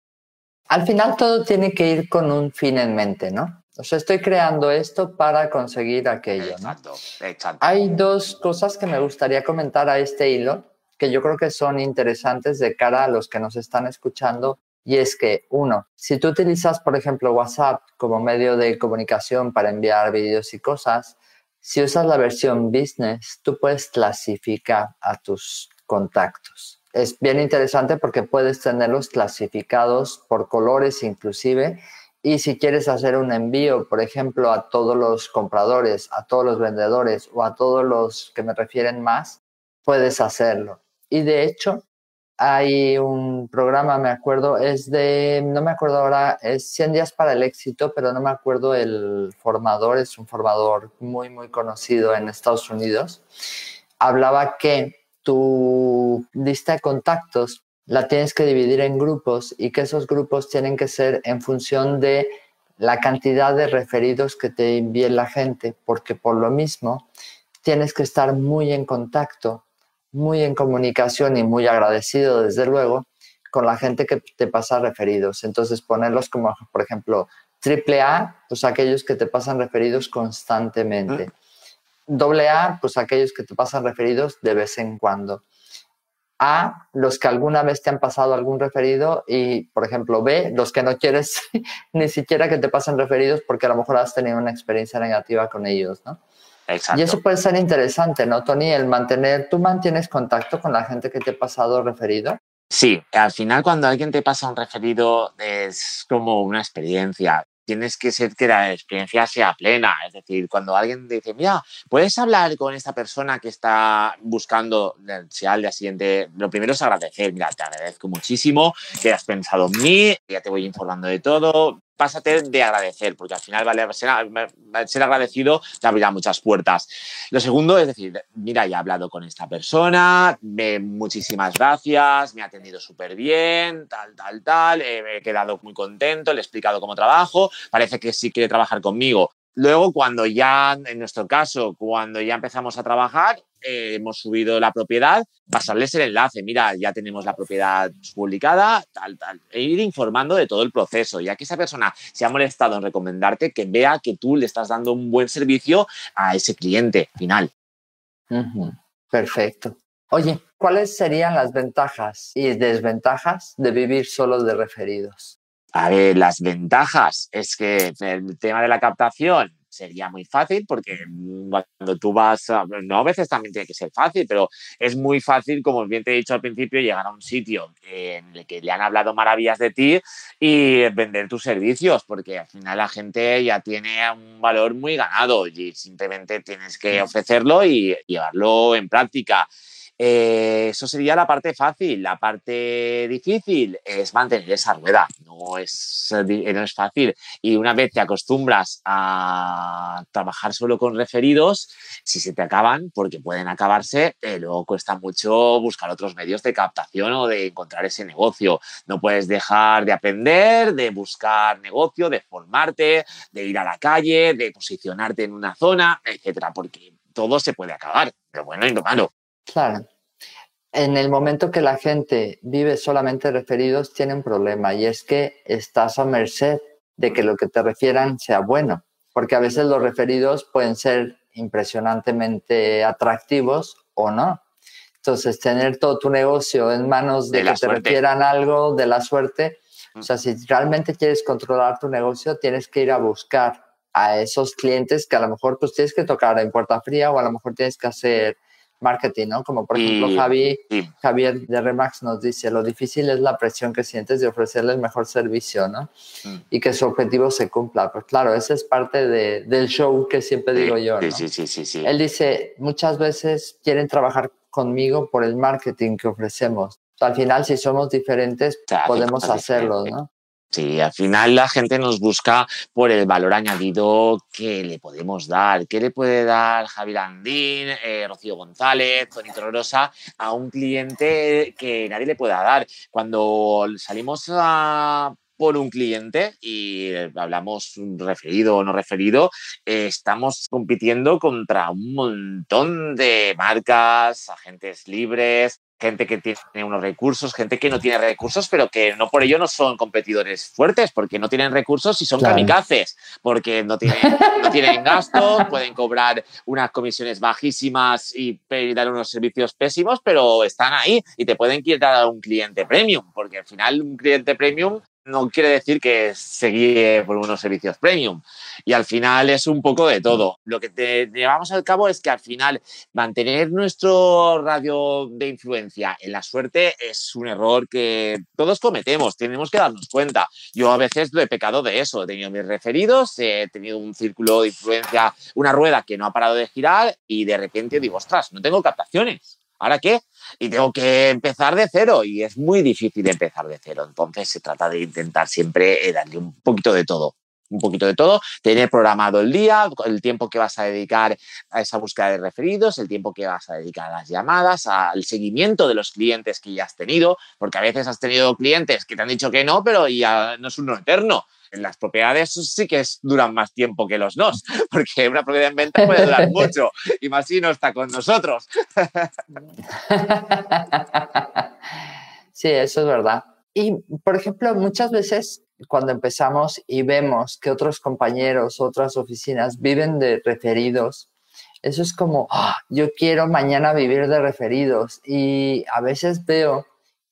[0.68, 3.64] al final todo tiene que ir con un fin en mente, ¿no?
[3.78, 6.52] O sea, estoy creando esto para conseguir aquello.
[6.52, 7.58] Exacto, exacto.
[7.60, 10.64] Hay dos cosas que me gustaría comentar a este hilo
[10.98, 14.58] que yo creo que son interesantes de cara a los que nos están escuchando.
[14.84, 19.70] Y es que, uno, si tú utilizas, por ejemplo, WhatsApp como medio de comunicación para
[19.70, 21.16] enviar vídeos y cosas,
[21.60, 28.22] si usas la versión business, tú puedes clasificar a tus contactos es bien interesante porque
[28.22, 31.80] puedes tenerlos clasificados por colores inclusive.
[32.22, 36.58] Y si quieres hacer un envío, por ejemplo, a todos los compradores, a todos los
[36.58, 39.42] vendedores o a todos los que me refieren más,
[39.84, 40.80] puedes hacerlo.
[41.08, 41.84] Y de hecho,
[42.36, 47.32] hay un programa, me acuerdo, es de, no me acuerdo ahora, es 100 días para
[47.32, 52.28] el éxito, pero no me acuerdo el formador, es un formador muy, muy conocido en
[52.28, 53.22] Estados Unidos.
[53.98, 54.97] Hablaba que
[55.28, 60.74] tu lista de contactos la tienes que dividir en grupos y que esos grupos tienen
[60.74, 62.28] que ser en función de
[62.78, 67.10] la cantidad de referidos que te envíe la gente, porque por lo mismo
[67.60, 69.64] tienes que estar muy en contacto,
[70.12, 73.04] muy en comunicación y muy agradecido, desde luego,
[73.50, 75.44] con la gente que te pasa referidos.
[75.44, 77.28] Entonces, ponerlos como, por ejemplo,
[77.60, 81.30] triple A, pues aquellos que te pasan referidos constantemente.
[82.08, 85.44] Doble A, pues aquellos que te pasan referidos de vez en cuando.
[86.40, 90.72] A, los que alguna vez te han pasado algún referido y, por ejemplo, B, los
[90.72, 91.40] que no quieres
[91.92, 95.48] ni siquiera que te pasen referidos porque a lo mejor has tenido una experiencia negativa
[95.48, 96.20] con ellos, ¿no?
[96.68, 97.00] Exacto.
[97.00, 98.70] Y eso puede ser interesante, ¿no, Tony?
[98.70, 102.38] El mantener, ¿tú mantienes contacto con la gente que te ha pasado referido?
[102.70, 108.12] Sí, al final cuando alguien te pasa un referido es como una experiencia tienes que
[108.12, 109.94] ser que la experiencia sea plena.
[110.06, 114.96] Es decir, cuando alguien dice, mira, puedes hablar con esta persona que está buscando,
[115.28, 117.30] sea al día siguiente, lo primero es agradecer.
[117.34, 121.82] Mira, te agradezco muchísimo que has pensado en mí, ya te voy informando de todo
[121.98, 126.88] pásate de agradecer, porque al final vale, ser, agradecido te abrirá muchas puertas.
[127.30, 130.38] Lo segundo es decir, mira, ya he hablado con esta persona,
[130.80, 136.32] muchísimas gracias, me ha atendido súper bien, tal, tal, tal, eh, he quedado muy contento,
[136.32, 139.32] le he explicado cómo trabajo, parece que sí quiere trabajar conmigo.
[139.58, 144.70] Luego, cuando ya, en nuestro caso, cuando ya empezamos a trabajar, eh, hemos subido la
[144.70, 150.36] propiedad, pasarles el enlace, mira, ya tenemos la propiedad publicada, tal, tal, e ir informando
[150.36, 153.98] de todo el proceso, ya que esa persona se ha molestado en recomendarte, que vea
[154.00, 157.50] que tú le estás dando un buen servicio a ese cliente final.
[159.10, 159.76] Perfecto.
[160.12, 165.37] Oye, ¿cuáles serían las ventajas y desventajas de vivir solo de referidos?
[165.72, 170.98] A ver, las ventajas es que el tema de la captación sería muy fácil porque
[171.50, 175.20] cuando tú vas, a, no a veces también tiene que ser fácil, pero es muy
[175.20, 178.60] fácil, como bien te he dicho al principio, llegar a un sitio en el que
[178.60, 180.00] le han hablado maravillas de ti
[180.40, 185.46] y vender tus servicios, porque al final la gente ya tiene un valor muy ganado
[185.46, 189.48] y simplemente tienes que ofrecerlo y llevarlo en práctica.
[189.98, 192.02] Eh, eso sería la parte fácil.
[192.02, 195.08] La parte difícil es mantener esa rueda.
[195.24, 197.14] No es, no es fácil.
[197.42, 201.68] Y una vez te acostumbras a trabajar solo con referidos,
[202.04, 206.52] si se te acaban, porque pueden acabarse, eh, luego cuesta mucho buscar otros medios de
[206.52, 208.60] captación o de encontrar ese negocio.
[208.86, 214.34] No puedes dejar de aprender, de buscar negocio, de formarte, de ir a la calle,
[214.34, 218.82] de posicionarte en una zona, etcétera, porque todo se puede acabar, lo bueno y lo
[218.82, 219.12] malo.
[219.52, 219.86] Claro.
[220.72, 225.42] En el momento que la gente vive solamente referidos, tiene un problema y es que
[225.46, 226.58] estás a merced
[226.96, 231.16] de que lo que te refieran sea bueno, porque a veces los referidos pueden ser
[231.32, 234.42] impresionantemente atractivos o no.
[234.96, 239.58] Entonces, tener todo tu negocio en manos de, que te refieran algo de la suerte,
[239.94, 244.54] o sea, si realmente quieres controlar tu negocio, tienes que ir a buscar a esos
[244.54, 247.32] clientes que a lo mejor pues tienes que tocar en puerta fría o a lo
[247.32, 248.36] mejor tienes que hacer
[248.80, 249.44] marketing, ¿no?
[249.44, 250.58] Como por ejemplo Javi,
[251.00, 254.78] Javier de Remax nos dice, lo difícil es la presión que sientes de ofrecerle el
[254.78, 255.90] mejor servicio, ¿no?
[256.24, 256.36] Mm.
[256.50, 257.92] Y que su objetivo se cumpla.
[257.92, 261.10] Pues claro, esa es parte de, del show que siempre digo yo, ¿no?
[261.10, 261.82] Sí, sí, sí, sí.
[261.84, 266.80] Él dice, muchas veces quieren trabajar conmigo por el marketing que ofrecemos.
[267.00, 270.10] al final, si somos diferentes, podemos hacerlo, ¿no?
[270.50, 275.66] Sí, al final la gente nos busca por el valor añadido que le podemos dar.
[275.66, 281.86] ¿Qué le puede dar Javi Landín, eh, Rocío González, Tony Rosa a un cliente que
[281.90, 282.66] nadie le pueda dar?
[282.90, 284.24] Cuando salimos
[285.36, 289.30] por un cliente y hablamos referido o no referido,
[289.66, 297.34] eh, estamos compitiendo contra un montón de marcas, agentes libres, gente que tiene unos recursos,
[297.34, 301.18] gente que no tiene recursos, pero que no por ello no son competidores fuertes, porque
[301.18, 303.98] no tienen recursos y son kamikazes, porque no tienen,
[304.42, 308.40] no tienen gastos, pueden cobrar unas comisiones bajísimas y
[308.74, 313.12] dar unos servicios pésimos, pero están ahí y te pueden quitar a un cliente premium,
[313.12, 317.78] porque al final un cliente premium no quiere decir que se guíe por unos servicios
[317.78, 318.22] premium.
[318.64, 320.38] Y al final es un poco de todo.
[320.44, 322.60] Lo que te llevamos al cabo es que al final
[322.92, 329.50] mantener nuestro radio de influencia en la suerte es un error que todos cometemos, tenemos
[329.50, 330.28] que darnos cuenta.
[330.52, 333.94] Yo a veces lo he pecado de eso, he tenido mis referidos, he tenido un
[333.94, 337.96] círculo de influencia, una rueda que no ha parado de girar y de repente digo,
[337.96, 339.37] ostras, no tengo captaciones.
[339.58, 340.00] ¿Ahora qué?
[340.38, 343.84] Y tengo que empezar de cero y es muy difícil empezar de cero.
[343.88, 347.14] Entonces se trata de intentar siempre eh, darle un poquito de todo
[347.50, 351.16] un poquito de todo, tener programado el día, el tiempo que vas a dedicar
[351.50, 355.04] a esa búsqueda de referidos, el tiempo que vas a dedicar a las llamadas, al
[355.04, 358.96] seguimiento de los clientes que ya has tenido, porque a veces has tenido clientes que
[358.96, 362.82] te han dicho que no, pero ya no es uno eterno las propiedades sí que
[363.02, 367.08] duran más tiempo que los dos, porque una propiedad en venta puede durar mucho y
[367.08, 368.48] más si no está con nosotros.
[372.32, 373.24] Sí, eso es verdad.
[373.54, 379.98] Y, por ejemplo, muchas veces cuando empezamos y vemos que otros compañeros, otras oficinas viven
[379.98, 381.10] de referidos,
[381.62, 385.00] Eso es como, "Ah, yo quiero mañana vivir de referidos.
[385.04, 386.66] Y a veces veo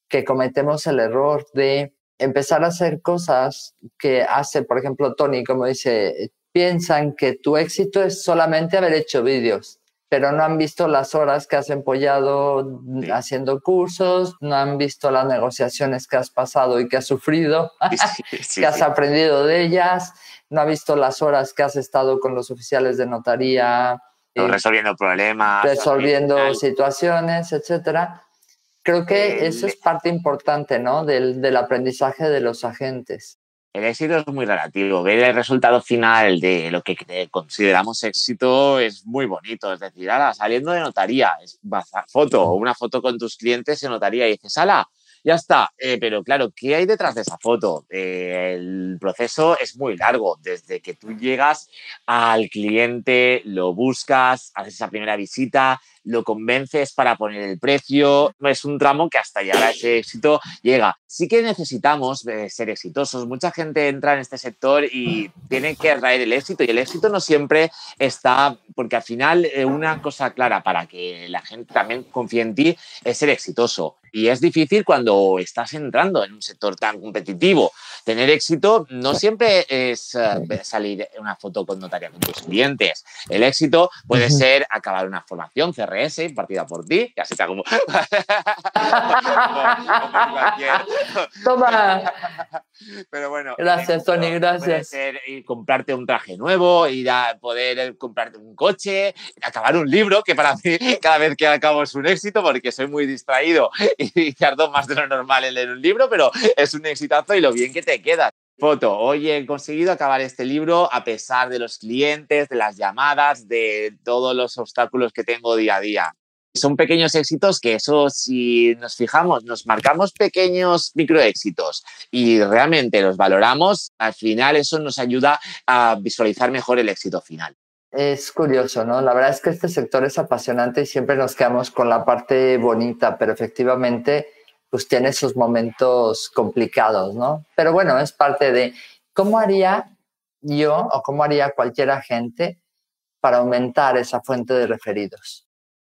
[0.09, 5.67] que cometemos el error de empezar a hacer cosas que hace, por ejemplo, Tony, como
[5.67, 11.15] dice, piensan que tu éxito es solamente haber hecho vídeos, pero no han visto las
[11.15, 13.11] horas que has empollado Sí.
[13.11, 18.23] haciendo cursos, no han visto las negociaciones que has pasado y que has sufrido, Sí,
[18.43, 20.13] sí, que has aprendido de ellas,
[20.49, 24.01] no ha visto las horas que has estado con los oficiales de notaría,
[24.35, 25.65] eh, resolviendo problemas.
[25.65, 28.23] resolviendo situaciones, etcétera.
[28.87, 31.05] Creo que Eh, eso es parte importante, ¿no?
[31.05, 33.41] Del, del aprendizaje de los agentes.
[33.73, 35.03] El éxito es muy relativo.
[35.03, 36.97] Ver el resultado final de lo que
[37.29, 39.73] consideramos éxito es muy bonito.
[39.73, 41.59] Es decir, ahora saliendo de notaría, es
[42.07, 44.89] foto, una foto con tus clientes en notaría y dices, ala,
[45.25, 45.73] ya está.
[45.77, 47.85] Eh, pero claro, ¿qué hay detrás de esa foto?
[47.91, 50.39] Eh, el proceso es muy largo.
[50.41, 51.69] Desde que tú llegas
[52.07, 58.35] al cliente, lo buscas, haces esa primera visita, lo convences para poner el precio.
[58.41, 60.97] Es un tramo que hasta llegar a ese éxito llega.
[61.07, 63.27] Sí que necesitamos eh, ser exitosos.
[63.27, 67.09] Mucha gente entra en este sector y tiene que atraer el éxito y el éxito
[67.09, 72.05] no siempre está, porque al final eh, una cosa clara para que la gente también
[72.05, 73.97] confíe en ti es ser exitoso.
[74.13, 77.73] Y es difícil cuando estás entrando en un sector tan competitivo.
[78.07, 83.05] Tener éxito no siempre es eh, salir en una foto con notaria con tus clientes.
[83.29, 87.65] El éxito puede ser acabar una formación CRS impartida por ti, que así te como...
[91.43, 92.13] Toma,
[93.11, 93.55] Pero bueno.
[93.59, 94.65] Gracias, Tony, gracias.
[94.65, 99.77] Puede ser ir comprarte un traje nuevo, ir a poder eh, comprarte un coche, acabar
[99.77, 103.07] un libro, que para mí cada vez que acabo es un éxito porque soy muy
[103.07, 107.35] distraído y tardo más de lo normal en leer un libro, pero es un exitazo
[107.35, 108.31] y lo bien que te queda.
[108.59, 113.47] Foto, hoy he conseguido acabar este libro a pesar de los clientes, de las llamadas,
[113.49, 116.13] de todos los obstáculos que tengo día a día
[116.57, 123.17] son pequeños éxitos que eso, si nos fijamos, nos marcamos pequeños microéxitos y realmente los
[123.17, 127.55] valoramos, al final eso nos ayuda a visualizar mejor el éxito final.
[127.93, 129.01] es curioso, ¿no?
[129.01, 132.57] La verdad es que este sector es apasionante y siempre nos quedamos con la parte
[132.59, 134.29] bonita, pero efectivamente,
[134.77, 137.47] pues tiene sus momentos complicados, ¿no?
[137.55, 138.75] Pero bueno, es parte de
[139.15, 139.97] cómo haría
[140.43, 142.61] yo o cómo haría cualquier agente
[143.23, 145.47] para aumentar esa fuente de referidos.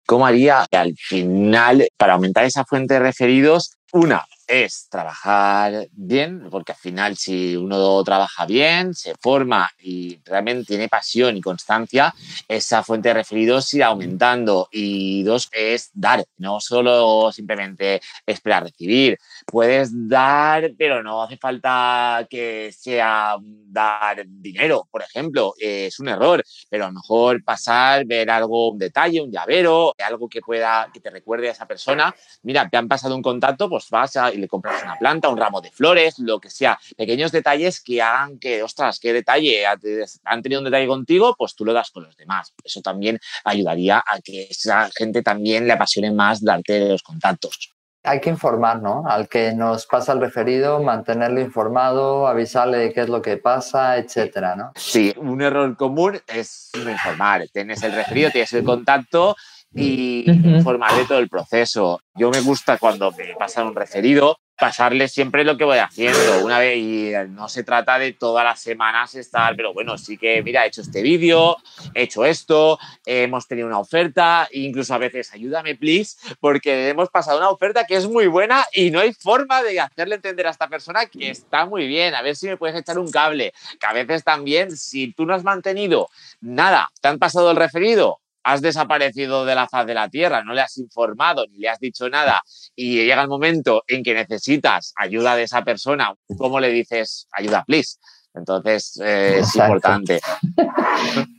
[0.06, 3.72] ¿Cómo haría al final para aumentar esa fuente de referidos?
[3.92, 10.64] Una es trabajar bien, porque al final si uno trabaja bien, se forma y realmente
[10.64, 12.14] tiene pasión y constancia,
[12.48, 14.68] esa fuente de referidos irá aumentando.
[14.70, 19.18] Y dos es dar, no solo simplemente esperar recibir.
[19.46, 25.54] Puedes dar, pero no hace falta que sea dar dinero, por ejemplo.
[25.60, 29.94] Eh, es un error, pero a lo mejor pasar, ver algo, un detalle, un llavero,
[29.98, 32.14] algo que pueda, que te recuerde a esa persona.
[32.42, 35.38] Mira, te han pasado un contacto, pues vas a- y le compras una planta, un
[35.38, 36.78] ramo de flores, lo que sea.
[36.96, 41.64] Pequeños detalles que hagan que, ostras, qué detalle, han tenido un detalle contigo, pues tú
[41.64, 42.54] lo das con los demás.
[42.62, 47.72] Eso también ayudaría a que esa gente también le apasione más darte los contactos.
[48.02, 49.02] Hay que informar, ¿no?
[49.04, 53.96] Al que nos pasa el referido, mantenerlo informado, avisarle de qué es lo que pasa,
[53.96, 54.70] etcétera, ¿no?
[54.76, 57.48] Sí, un error común es no informar.
[57.52, 59.34] Tienes el referido, tienes el contacto
[59.74, 60.48] y Ujú.
[60.56, 62.00] informar de todo el proceso.
[62.14, 66.58] Yo me gusta cuando me pasan un referido pasarle siempre lo que voy haciendo una
[66.58, 70.64] vez y no se trata de todas las semanas estar, pero bueno, sí que mira,
[70.64, 71.56] he hecho este vídeo,
[71.94, 77.38] he hecho esto, hemos tenido una oferta, incluso a veces ayúdame please, porque hemos pasado
[77.38, 80.68] una oferta que es muy buena y no hay forma de hacerle entender a esta
[80.68, 83.92] persona que está muy bien, a ver si me puedes echar un cable, que a
[83.92, 86.08] veces también si tú no has mantenido
[86.40, 90.54] nada, te han pasado el referido, has desaparecido de la faz de la tierra, no
[90.54, 92.40] le has informado ni le has dicho nada
[92.76, 97.64] y llega el momento en que necesitas ayuda de esa persona, ¿cómo le dices ayuda,
[97.66, 97.98] please?
[98.34, 100.20] Entonces eh, es importante.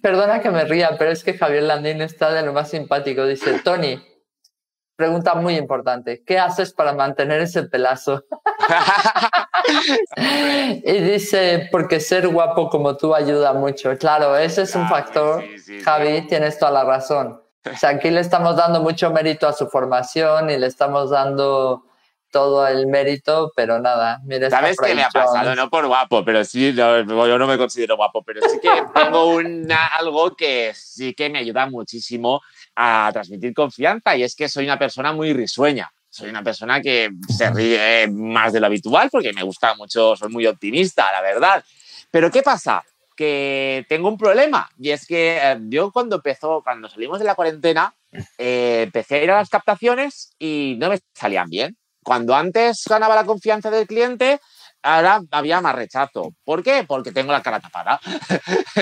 [0.02, 3.26] Perdona que me ría, pero es que Javier Landín está de lo más simpático.
[3.26, 4.02] Dice, Tony,
[4.98, 8.26] pregunta muy importante, ¿qué haces para mantener ese pelazo?
[10.84, 13.98] y dice, porque ser guapo como tú ayuda mucho.
[13.98, 15.42] Claro, ese es un factor.
[15.42, 15.86] sí, sí, sí.
[15.86, 17.42] Javi, tienes toda la razón.
[17.72, 21.84] O sea, aquí le estamos dando mucho mérito a su formación y le estamos dando
[22.32, 25.56] todo el mérito, pero nada, mira, ¿Sabes qué me ha pasado?
[25.56, 29.28] No por guapo, pero sí, no, yo no me considero guapo, pero sí que tengo
[29.28, 32.42] una, algo que sí que me ayuda muchísimo
[32.80, 35.92] a transmitir confianza y es que soy una persona muy risueña.
[36.10, 40.30] Soy una persona que se ríe más de lo habitual porque me gusta mucho, soy
[40.30, 41.64] muy optimista, la verdad.
[42.12, 42.84] Pero ¿qué pasa?
[43.18, 47.34] que tengo un problema y es que eh, yo cuando empezó, cuando salimos de la
[47.34, 47.94] cuarentena,
[48.38, 51.76] eh, empecé a ir a las captaciones y no me salían bien.
[52.04, 54.40] Cuando antes ganaba la confianza del cliente,
[54.88, 56.34] ahora había más rechazo.
[56.46, 56.86] ¿Por qué?
[56.88, 58.00] Porque tengo la cara tapada.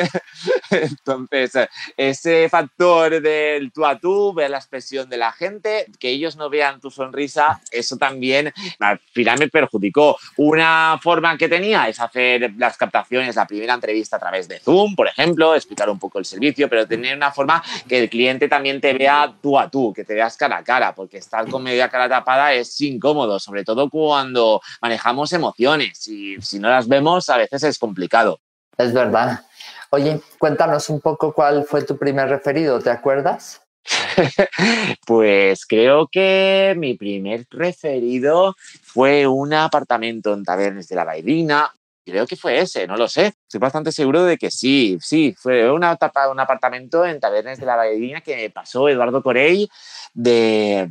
[0.70, 6.36] Entonces, ese factor del tú a tú, ver la expresión de la gente, que ellos
[6.36, 10.18] no vean tu sonrisa, eso también al final me perjudicó.
[10.38, 14.96] Una forma que tenía es hacer las captaciones, la primera entrevista a través de Zoom,
[14.96, 18.80] por ejemplo, explicar un poco el servicio, pero tener una forma que el cliente también
[18.80, 21.90] te vea tú a tú, que te veas cara a cara, porque estar con media
[21.90, 27.38] cara tapada es incómodo, sobre todo cuando manejamos emociones si, si no las vemos, a
[27.38, 28.40] veces es complicado.
[28.78, 29.46] Es verdad.
[29.92, 33.62] Oye, cuéntanos un poco cuál fue tu primer referido, ¿te acuerdas?
[35.06, 41.72] pues creo que mi primer referido fue un apartamento en Tabernes de la Bailina.
[42.04, 43.34] Creo que fue ese, no lo sé.
[43.48, 45.36] Estoy bastante seguro de que sí, sí.
[45.38, 45.98] Fue una,
[46.32, 49.70] un apartamento en Tabernes de la Bailina que me pasó Eduardo Corey
[50.16, 50.90] de.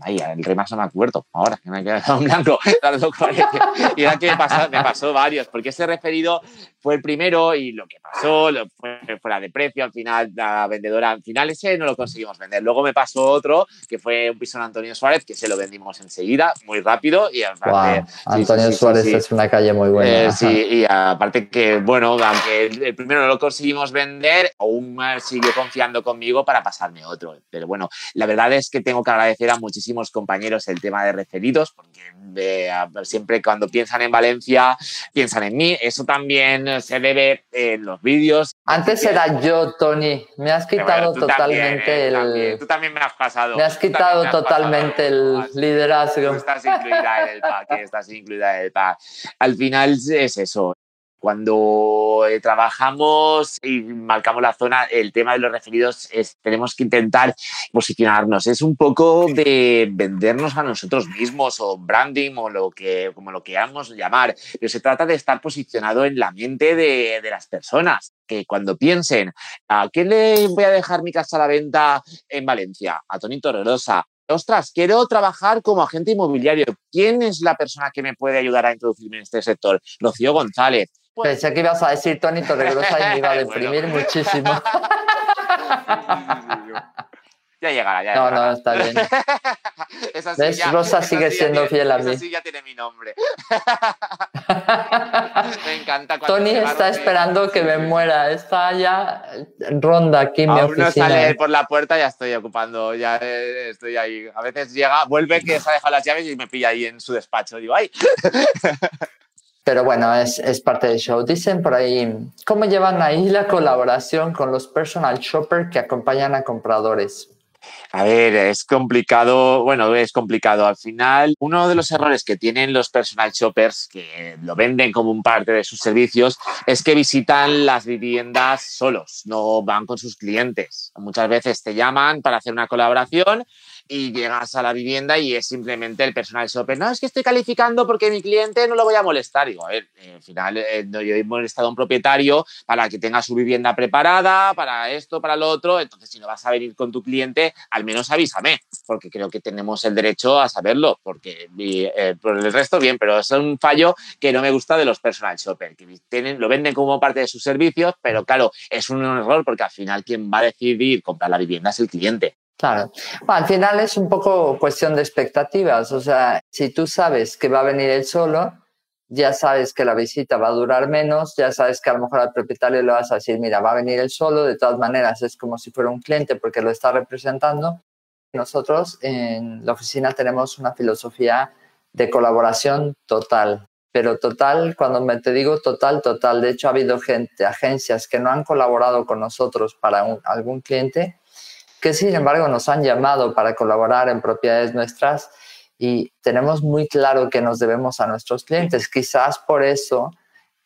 [0.00, 2.58] Ay, el no me acuerdo ahora, que me ha quedado en blanco.
[3.96, 6.42] y era que me pasó, me pasó varios, porque ese referido
[6.78, 9.82] fue el primero y lo que pasó lo fue fuera de precio.
[9.82, 12.62] Al final, la vendedora, al final ese no lo conseguimos vender.
[12.62, 15.98] Luego me pasó otro, que fue un piso en Antonio Suárez, que se lo vendimos
[16.00, 17.30] enseguida, muy rápido.
[17.32, 20.24] Y aparte, Antonio Suárez es una calle muy buena.
[20.24, 25.52] Eh, sí, y aparte que, bueno, aunque el primero no lo conseguimos vender, aún siguió
[25.54, 27.38] confiando conmigo para pasarme otro.
[27.50, 31.12] Pero bueno, la verdad es que tengo que agradecer a muchísimos compañeros el tema de
[31.12, 32.00] referidos, porque
[32.36, 32.70] eh,
[33.02, 34.76] siempre cuando piensan en Valencia,
[35.12, 35.76] piensan en mí.
[35.80, 38.54] Eso también se debe en los vídeos.
[38.64, 40.26] Antes era yo, Tony.
[40.36, 42.58] Me has quitado totalmente eh, el.
[42.58, 43.56] Tú también me has pasado.
[43.56, 46.34] Me has quitado totalmente el liderazgo.
[46.34, 48.98] estás incluida en el pack, estás incluida en el pack.
[49.38, 50.76] Al final es eso.
[51.18, 56.84] Cuando eh, trabajamos y marcamos la zona, el tema de los referidos es tenemos que
[56.84, 57.34] intentar
[57.72, 58.46] posicionarnos.
[58.46, 63.42] Es un poco de vendernos a nosotros mismos o branding o lo que, como lo
[63.42, 64.34] queramos llamar.
[64.58, 68.76] Pero se trata de estar posicionado en la mente de, de las personas que cuando
[68.76, 69.32] piensen,
[69.68, 73.02] ¿a qué le voy a dejar mi casa a la venta en Valencia?
[73.08, 74.04] A Tony Torrerosa.
[74.28, 76.66] Ostras, quiero trabajar como agente inmobiliario.
[76.90, 79.80] ¿Quién es la persona que me puede ayudar a introducirme en este sector?
[80.00, 80.90] Rocío González.
[81.22, 84.50] Pensé que ibas a decir Tony Torregrosa y me iba a deprimir muchísimo.
[87.60, 88.94] ya llegará, ya No, no, está bien.
[90.72, 92.10] Rosa sigue siendo fiel a mí.
[92.10, 93.14] Esa sí ya tiene mi nombre.
[95.64, 96.18] me encanta.
[96.18, 98.30] Tony está esperando que me muera.
[98.30, 99.24] Está ya
[99.70, 100.86] ronda aquí en mi oficina.
[100.86, 104.28] no sale por la puerta, ya estoy ocupando, ya estoy ahí.
[104.34, 107.00] A veces llega, vuelve que se ha dejado las llaves y me pilla ahí en
[107.00, 107.56] su despacho.
[107.56, 107.90] Digo, ¡ay!
[109.66, 111.24] Pero bueno, es, es, parte del show.
[111.24, 116.42] Dicen por ahí, ¿cómo llevan ahí la colaboración con los personal shoppers que acompañan a
[116.42, 117.30] compradores?
[117.90, 120.66] A ver, es complicado, bueno, es complicado.
[120.66, 125.10] Al final, uno de los errores que tienen los personal shoppers, que lo venden como
[125.10, 130.14] un parte de sus servicios, es que visitan las viviendas solos, no van con sus
[130.14, 130.92] clientes.
[130.96, 133.44] Muchas veces te llaman para hacer una colaboración
[133.88, 136.78] y llegas a la vivienda y es simplemente el personal shopper.
[136.78, 139.48] No, es que estoy calificando porque mi cliente no lo voy a molestar.
[139.48, 142.98] Digo, a ver, eh, al final eh, yo he molestado a un propietario para que
[142.98, 145.80] tenga su vivienda preparada, para esto, para lo otro.
[145.80, 149.40] Entonces, si no vas a venir con tu cliente, al menos avísame, porque creo que
[149.40, 153.94] tenemos el derecho a saberlo, porque eh, por el resto bien, pero es un fallo
[154.18, 157.42] que no me gusta de los personal shopper, que lo venden como parte de sus
[157.42, 161.38] servicios, pero claro, es un error porque al final quien va a decidir comprar la
[161.38, 162.36] vivienda es el cliente.
[162.58, 162.90] Claro.
[163.26, 165.92] al final es un poco cuestión de expectativas.
[165.92, 168.54] O sea, si tú sabes que va a venir él solo,
[169.08, 172.20] ya sabes que la visita va a durar menos, ya sabes que a lo mejor
[172.20, 175.22] al propietario le vas a decir, mira, va a venir él solo, de todas maneras
[175.22, 177.82] es como si fuera un cliente porque lo está representando.
[178.32, 181.52] Nosotros en la oficina tenemos una filosofía
[181.92, 186.98] de colaboración total, pero total, cuando me te digo total, total, de hecho ha habido
[186.98, 191.20] gente, agencias que no han colaborado con nosotros para algún cliente
[191.86, 195.30] que sin embargo nos han llamado para colaborar en propiedades nuestras
[195.78, 198.88] y tenemos muy claro que nos debemos a nuestros clientes.
[198.88, 200.10] Quizás por eso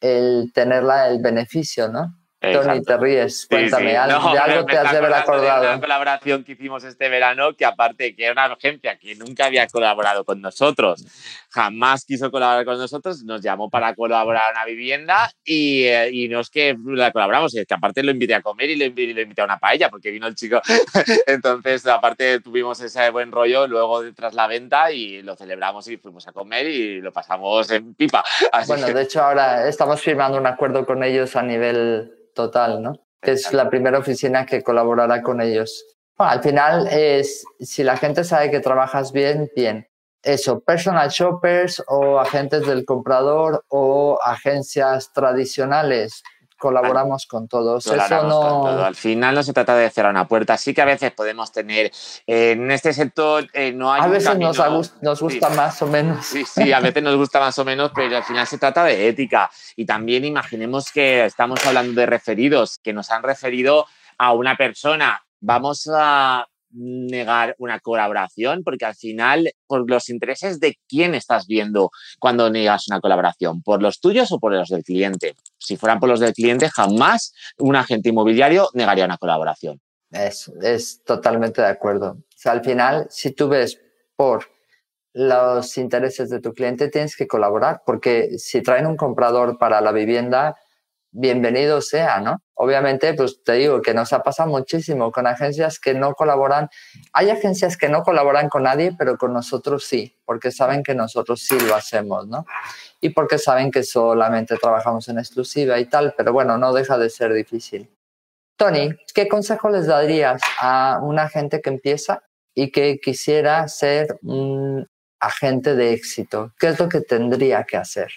[0.01, 2.17] el tener el beneficio, ¿no?
[2.40, 3.46] Tony, te ríes.
[3.46, 5.62] Cuéntame, de algo te has de haber acordado.
[5.62, 9.66] una colaboración que hicimos este verano, que aparte que era una agencia que nunca había
[9.66, 11.05] colaborado con nosotros,
[11.50, 16.28] jamás quiso colaborar con nosotros, nos llamó para colaborar en una vivienda y, eh, y
[16.28, 19.43] no es que la colaboramos, es que aparte lo invité a comer y lo invité,
[19.43, 20.62] a una paella porque vino el chico.
[21.26, 26.26] Entonces, aparte tuvimos ese buen rollo luego tras la venta y lo celebramos y fuimos
[26.26, 28.24] a comer y lo pasamos en pipa.
[28.66, 32.93] bueno, de hecho ahora estamos firmando un acuerdo con ellos a nivel total, ¿no?
[33.20, 35.85] Que es la primera oficina que colaborará con ellos.
[36.16, 39.87] Bueno, al final es, si la gente sabe que trabajas bien, bien.
[40.22, 46.22] Eso, personal shoppers o agentes del comprador o agencias tradicionales,
[46.61, 47.87] colaboramos con todos.
[47.87, 48.69] Eso no...
[48.85, 50.57] Al final no se trata de cerrar una puerta.
[50.57, 51.91] Sí que a veces podemos tener,
[52.27, 54.03] eh, en este sector eh, no hay...
[54.03, 54.59] A veces nos,
[55.01, 56.25] nos, gusta más o menos.
[56.25, 59.09] Sí, sí, a veces nos gusta más o menos, pero al final se trata de
[59.09, 59.51] ética.
[59.75, 63.87] Y también imaginemos que estamos hablando de referidos, que nos han referido
[64.19, 65.25] a una persona.
[65.41, 71.91] Vamos a negar una colaboración, porque al final, por los intereses de quién estás viendo
[72.18, 75.35] cuando niegas una colaboración, por los tuyos o por los del cliente.
[75.59, 79.81] Si fueran por los del cliente, jamás un agente inmobiliario negaría una colaboración.
[80.11, 82.18] Es, es totalmente de acuerdo.
[82.45, 83.81] Al final, si tú ves
[84.16, 84.47] por
[85.12, 89.93] los intereses de tu cliente, tienes que colaborar, porque si traen un comprador para la
[89.93, 90.57] vivienda,
[91.13, 92.43] bienvenido sea, ¿no?
[92.55, 96.69] Obviamente, pues te digo que nos ha pasado muchísimo con agencias que no colaboran.
[97.13, 101.41] Hay agencias que no colaboran con nadie, pero con nosotros sí, porque saben que nosotros
[101.43, 102.47] sí lo hacemos, ¿no?
[103.01, 107.11] Y porque saben que solamente trabajamos en exclusiva y tal, pero bueno, no deja de
[107.11, 107.91] ser difícil.
[108.57, 112.23] Tony, ¿qué consejo les darías a una agente que empieza
[112.55, 114.87] y que quisiera ser un
[115.19, 116.53] agente de éxito?
[116.59, 118.13] ¿Qué es lo que tendría que hacer?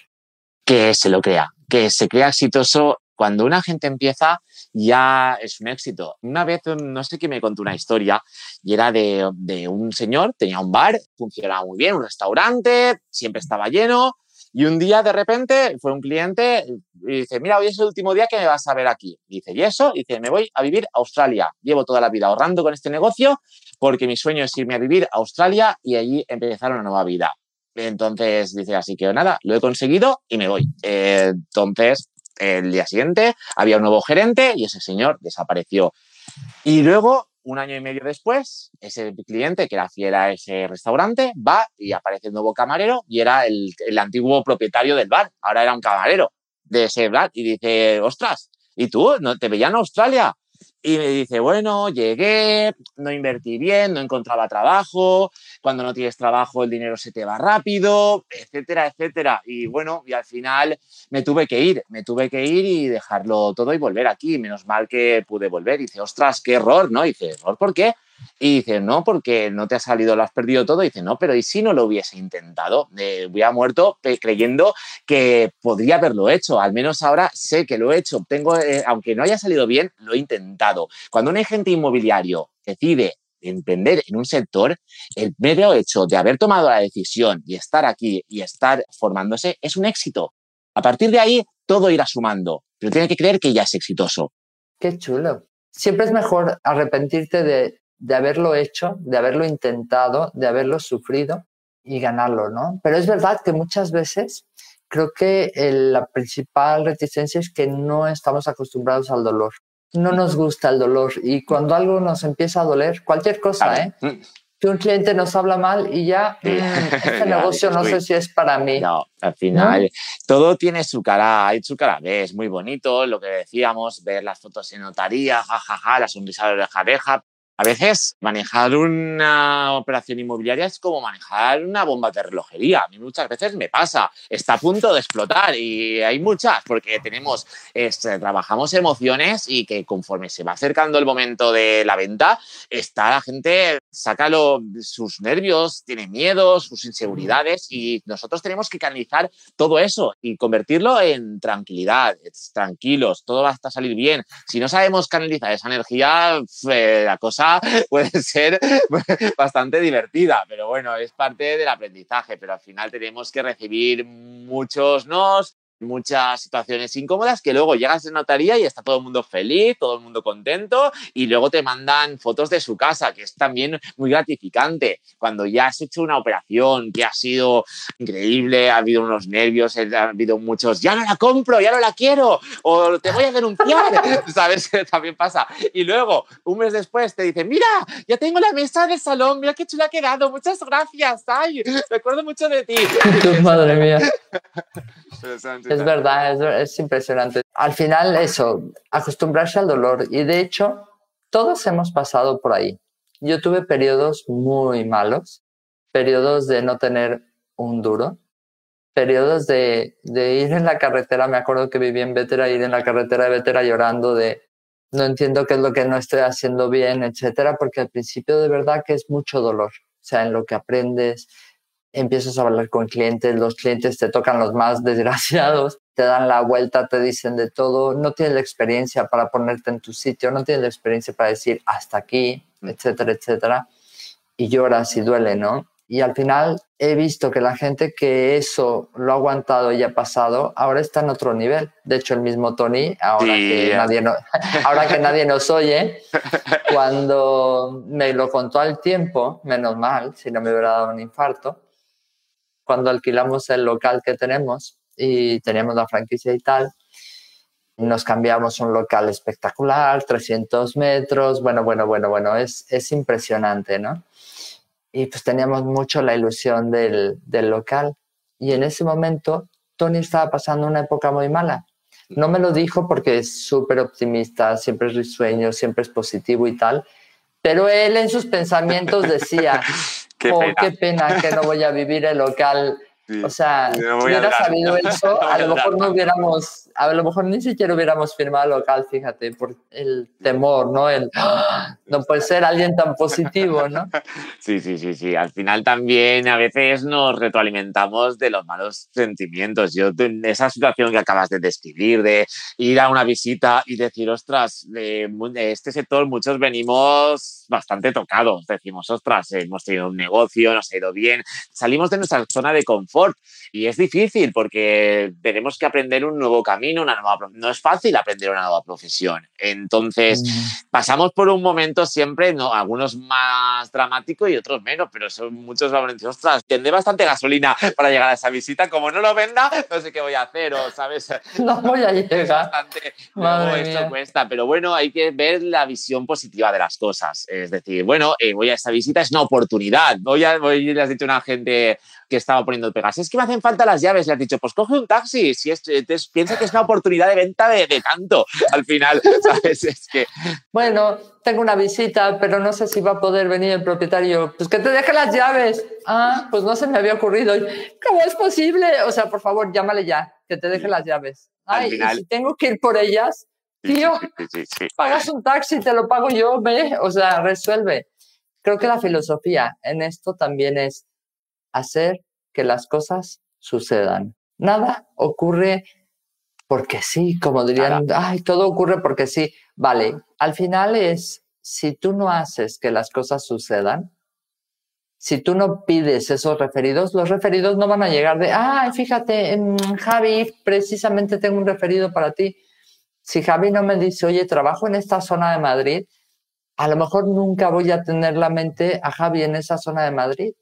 [0.66, 4.40] Que se lo crea, que se crea exitoso cuando una gente empieza
[4.72, 6.14] ya es un éxito.
[6.22, 8.22] Una vez, no sé quién me contó una historia
[8.62, 9.28] y era de,
[9.68, 14.12] un señor, tenía un bar, funcionaba muy bien, un restaurante, siempre estaba lleno
[14.52, 16.64] y un día de repente fue un cliente
[17.08, 19.18] y dice, mira, hoy es el último día que me vas a ver aquí.
[19.26, 19.90] Dice, ¿y eso?
[19.96, 21.50] Y dice, me voy a vivir a Australia.
[21.60, 23.40] Llevo toda la vida ahorrando con este negocio
[23.80, 27.34] porque mi sueño es irme a vivir a Australia y allí empezar una nueva vida.
[27.74, 30.64] Entonces dice, así que nada, lo he conseguido y me voy.
[30.82, 32.08] Entonces,
[32.38, 35.92] el día siguiente había un nuevo gerente y ese señor desapareció.
[36.64, 41.32] Y luego, un año y medio después, ese cliente que era fiel a ese restaurante
[41.36, 45.30] va y aparece el nuevo camarero y era el, el antiguo propietario del bar.
[45.42, 46.32] Ahora era un camarero
[46.64, 49.16] de ese bar y dice, ostras, ¿y tú?
[49.20, 50.34] ¿No te veía en Australia?
[50.82, 55.30] Y me dice, bueno, llegué, no invertí bien, no encontraba trabajo,
[55.64, 59.40] cuando no tienes trabajo el dinero se te va rápido, etcétera, etcétera.
[59.46, 63.54] Y bueno, y al final me tuve que ir, me tuve que ir y dejarlo
[63.54, 64.38] todo y volver aquí.
[64.38, 65.78] Menos mal que pude volver.
[65.78, 67.04] Dice, ostras, qué error, ¿no?
[67.04, 67.94] Dice, ¿error por qué?
[68.38, 70.82] Y dice, no, porque no te ha salido, lo has perdido todo.
[70.82, 72.90] Dice, no, pero ¿y si no lo hubiese intentado?
[72.98, 74.74] Eh, hubiera muerto creyendo
[75.06, 76.60] que podría haberlo hecho.
[76.60, 78.22] Al menos ahora sé que lo he hecho.
[78.28, 80.88] Tengo, eh, aunque no haya salido bien, lo he intentado.
[81.10, 83.14] Cuando un agente inmobiliario decide
[83.48, 84.76] emprender en un sector,
[85.16, 89.76] el medio hecho de haber tomado la decisión y estar aquí y estar formándose es
[89.76, 90.32] un éxito.
[90.74, 94.32] A partir de ahí, todo irá sumando, pero tiene que creer que ya es exitoso.
[94.78, 95.46] Qué chulo.
[95.70, 101.46] Siempre es mejor arrepentirte de de haberlo hecho, de haberlo intentado, de haberlo sufrido
[101.82, 102.80] y ganarlo, ¿no?
[102.82, 104.44] Pero es verdad que muchas veces
[104.88, 109.54] creo que la principal reticencia es que no estamos acostumbrados al dolor.
[109.92, 113.94] No nos gusta el dolor y cuando algo nos empieza a doler, cualquier cosa, ¿eh?
[114.58, 118.58] Que un cliente nos habla mal y ya, este negocio no sé si es para
[118.58, 118.80] mí.
[118.80, 119.90] No, al final
[120.26, 124.24] todo tiene su cara hay su cara B, es muy bonito lo que decíamos, ver
[124.24, 127.24] las fotos en notaría, jajaja, ja, ja, la sonrisa de oreja a
[127.56, 132.80] a veces manejar una operación inmobiliaria es como manejar una bomba de relojería.
[132.80, 136.98] A mí muchas veces me pasa, está a punto de explotar y hay muchas porque
[137.00, 137.46] tenemos,
[138.18, 142.38] trabajamos emociones y que conforme se va acercando el momento de la venta,
[142.68, 144.28] está la gente, saca
[144.80, 151.00] sus nervios, tiene miedos, sus inseguridades y nosotros tenemos que canalizar todo eso y convertirlo
[151.00, 152.16] en tranquilidad,
[152.52, 154.24] tranquilos, todo va a salir bien.
[154.48, 157.43] Si no sabemos canalizar esa energía, la cosa
[157.90, 158.58] puede ser
[159.36, 165.06] bastante divertida, pero bueno, es parte del aprendizaje, pero al final tenemos que recibir muchos
[165.06, 169.76] nos, muchas situaciones incómodas que luego llegas a notaría y está todo el mundo feliz,
[169.78, 173.78] todo el mundo contento y luego te mandan fotos de su casa, que es también
[173.96, 175.00] muy gratificante.
[175.18, 177.64] Cuando ya has hecho una operación que ha sido
[177.98, 181.92] increíble, ha habido unos nervios, ha habido muchos, ya no la compro, ya no la
[181.92, 184.02] quiero, o te voy a denunciar,
[184.34, 184.70] ¿sabes?
[184.90, 185.46] También pasa.
[185.72, 187.66] Y luego, un mes después, te dicen, mira,
[188.06, 192.22] ya tengo la mesa del salón, mira qué chula ha quedado, muchas gracias, ay, recuerdo
[192.22, 192.74] mucho de ti.
[193.42, 193.98] Madre mía.
[195.24, 197.42] Es verdad, es, impresionante.
[197.54, 200.06] Al final, eso, acostumbrarse al dolor.
[200.10, 200.88] Y de hecho,
[201.30, 202.78] todos hemos pasado por ahí.
[203.20, 205.42] Yo tuve periodos muy malos,
[205.92, 207.22] periodos de no tener
[207.56, 208.18] un duro,
[208.92, 211.26] periodos de, de ir en la carretera.
[211.26, 214.42] Me acuerdo que viví en Vétera, ir en la carretera de Vétera llorando de
[214.94, 218.48] no entiendo qué es lo que no estoy haciendo bien, etcétera, porque al principio de
[218.48, 219.72] verdad que es mucho dolor.
[220.04, 221.26] O sea, en lo que aprendes,
[221.94, 226.40] empiezas a hablar con clientes, los clientes te tocan los más desgraciados, te dan la
[226.42, 230.44] vuelta, te dicen de todo, no tienes la experiencia para ponerte en tu sitio, no
[230.44, 233.68] tienes la experiencia para decir hasta aquí, etcétera, etcétera,
[234.36, 235.68] y lloras y duele, ¿no?
[235.86, 239.94] Y al final he visto que la gente que eso lo ha aguantado y ha
[239.94, 241.70] pasado, ahora está en otro nivel.
[241.84, 244.02] De hecho, el mismo Tony, ahora, que, nadie
[244.64, 246.02] ahora que nadie nos oye,
[246.72, 251.60] cuando me lo contó al tiempo, menos mal, si no me hubiera dado un infarto,
[252.64, 256.72] cuando alquilamos el local que tenemos y teníamos la franquicia y tal,
[257.76, 264.04] nos cambiamos un local espectacular, 300 metros, bueno, bueno, bueno, bueno, es, es impresionante, ¿no?
[264.92, 267.96] Y pues teníamos mucho la ilusión del, del local.
[268.38, 271.66] Y en ese momento Tony estaba pasando una época muy mala.
[272.08, 276.56] No me lo dijo porque es súper optimista, siempre es risueño, siempre es positivo y
[276.56, 276.84] tal,
[277.42, 279.60] pero él en sus pensamientos decía,
[280.24, 280.54] qué, oh, pena.
[280.58, 282.78] qué pena que no voy a vivir el local.
[283.22, 287.40] o sea, si hubiera sabido eso, a lo mejor no hubiéramos, a lo mejor ni
[287.40, 290.86] siquiera hubiéramos firmado local, fíjate, por el temor, ¿no?
[291.14, 291.78] ¡ah!
[291.86, 293.84] no puede ser alguien tan positivo, ¿no?
[294.38, 295.16] Sí, sí, sí, sí.
[295.16, 299.74] Al final también a veces nos retroalimentamos de los malos sentimientos.
[299.74, 299.90] Yo,
[300.22, 302.26] esa situación que acabas de describir, de
[302.58, 308.44] ir a una visita y decir, ostras, de este sector muchos venimos bastante tocados.
[308.46, 311.22] Decimos, ostras, hemos tenido un negocio, nos ha ido bien.
[311.52, 313.16] Salimos de nuestra zona de confort
[313.52, 317.18] y es difícil porque tenemos que aprender un nuevo camino, una nueva...
[317.32, 319.26] No es fácil aprender una nueva profesión.
[319.38, 320.70] Entonces, mm.
[320.70, 322.52] pasamos por un momento siempre, ¿no?
[322.52, 327.90] algunos más dramáticos y otros menos, pero son muchos momentos, ostras, tendré bastante gasolina para
[327.90, 330.70] llegar a esa visita, como no lo venda, no sé qué voy a hacer, o
[330.70, 331.12] sabes.
[331.38, 332.26] No voy a llegar.
[332.26, 332.94] Bastante,
[333.60, 337.26] esto cuesta, pero bueno, hay que ver la visión positiva de las cosas.
[337.28, 339.96] Es decir, bueno, eh, voy a esta visita, es una oportunidad.
[340.00, 341.78] Voy a, voy, le has dicho a una gente
[342.08, 344.54] que estaba poniendo pegas, es que me hacen falta las llaves, le has dicho, pues
[344.54, 345.62] coge un taxi, si es,
[346.12, 349.64] piensa que es una oportunidad de venta de, de tanto, al final, ¿sabes?
[349.64, 350.06] Es que...
[350.52, 354.34] Bueno, tengo una visita, pero no sé si va a poder venir el propietario.
[354.36, 355.64] Pues que te deje las llaves.
[355.86, 357.34] Ah, pues no se me había ocurrido.
[357.84, 358.82] ¿Cómo es posible?
[358.86, 361.30] O sea, por favor, llámale ya, que te deje las llaves.
[361.46, 363.26] Ay, y si tengo que ir por ellas,
[363.62, 363.92] tío,
[364.76, 367.88] pagas un taxi, te lo pago yo, ve, o sea, resuelve.
[368.42, 370.84] Creo que la filosofía en esto también es
[371.54, 372.00] hacer
[372.32, 374.14] que las cosas sucedan.
[374.36, 375.64] Nada ocurre
[376.46, 379.32] porque sí, como dirían, ay, todo ocurre porque sí.
[379.56, 383.90] Vale, al final es, si tú no haces que las cosas sucedan,
[384.98, 389.38] si tú no pides esos referidos, los referidos no van a llegar de, ay, fíjate,
[389.78, 392.36] Javi, precisamente tengo un referido para ti.
[393.02, 395.84] Si Javi no me dice, oye, trabajo en esta zona de Madrid,
[396.56, 399.90] a lo mejor nunca voy a tener la mente a Javi en esa zona de
[399.90, 400.32] Madrid.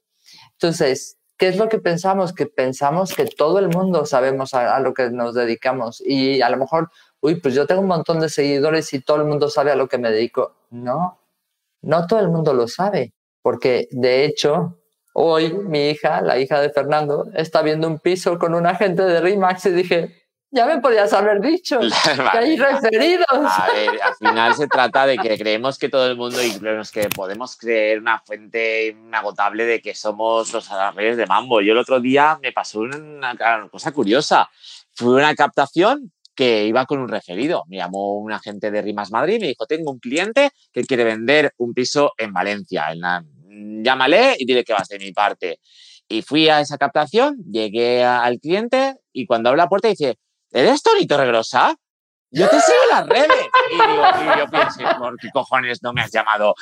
[0.63, 2.31] Entonces, ¿qué es lo que pensamos?
[2.31, 6.55] Que pensamos que todo el mundo sabemos a, lo que nos dedicamos y a lo
[6.55, 6.89] mejor,
[7.19, 9.89] uy, pues yo tengo un montón de seguidores y todo el mundo sabe a lo
[9.89, 10.55] que me dedico.
[10.69, 11.19] No,
[11.81, 13.11] no todo el mundo lo sabe,
[13.41, 14.79] porque de hecho,
[15.13, 19.19] hoy mi hija, la hija de Fernando, está viendo un piso con un agente de
[19.19, 20.22] RIMAX y dije,
[20.53, 21.79] ya me podías haber dicho
[22.31, 23.25] que hay referidos.
[23.31, 26.51] A ver, al final se trata de que creemos que todo el mundo y
[26.93, 31.61] que podemos creer una fuente inagotable de que somos los reyes de mambo.
[31.61, 33.35] Yo el otro día me pasó una,
[33.71, 34.49] cosa curiosa.
[34.93, 37.63] Fue una captación que iba con un referido.
[37.67, 41.03] Me llamó un agente de Rimas Madrid y me dijo, tengo un cliente que quiere
[41.03, 42.85] vender un piso en Valencia.
[43.49, 45.59] Llámale y dile que vas de mi parte.
[46.07, 50.17] Y fui a esa captación, llegué al cliente y cuando abre la puerta dice,
[50.53, 51.75] ¿Eres Tonito Regrosa?
[52.33, 53.47] yo te sigo en las redes.
[53.71, 56.53] Y, digo, y yo pienso, ¿por qué cojones no me has llamado?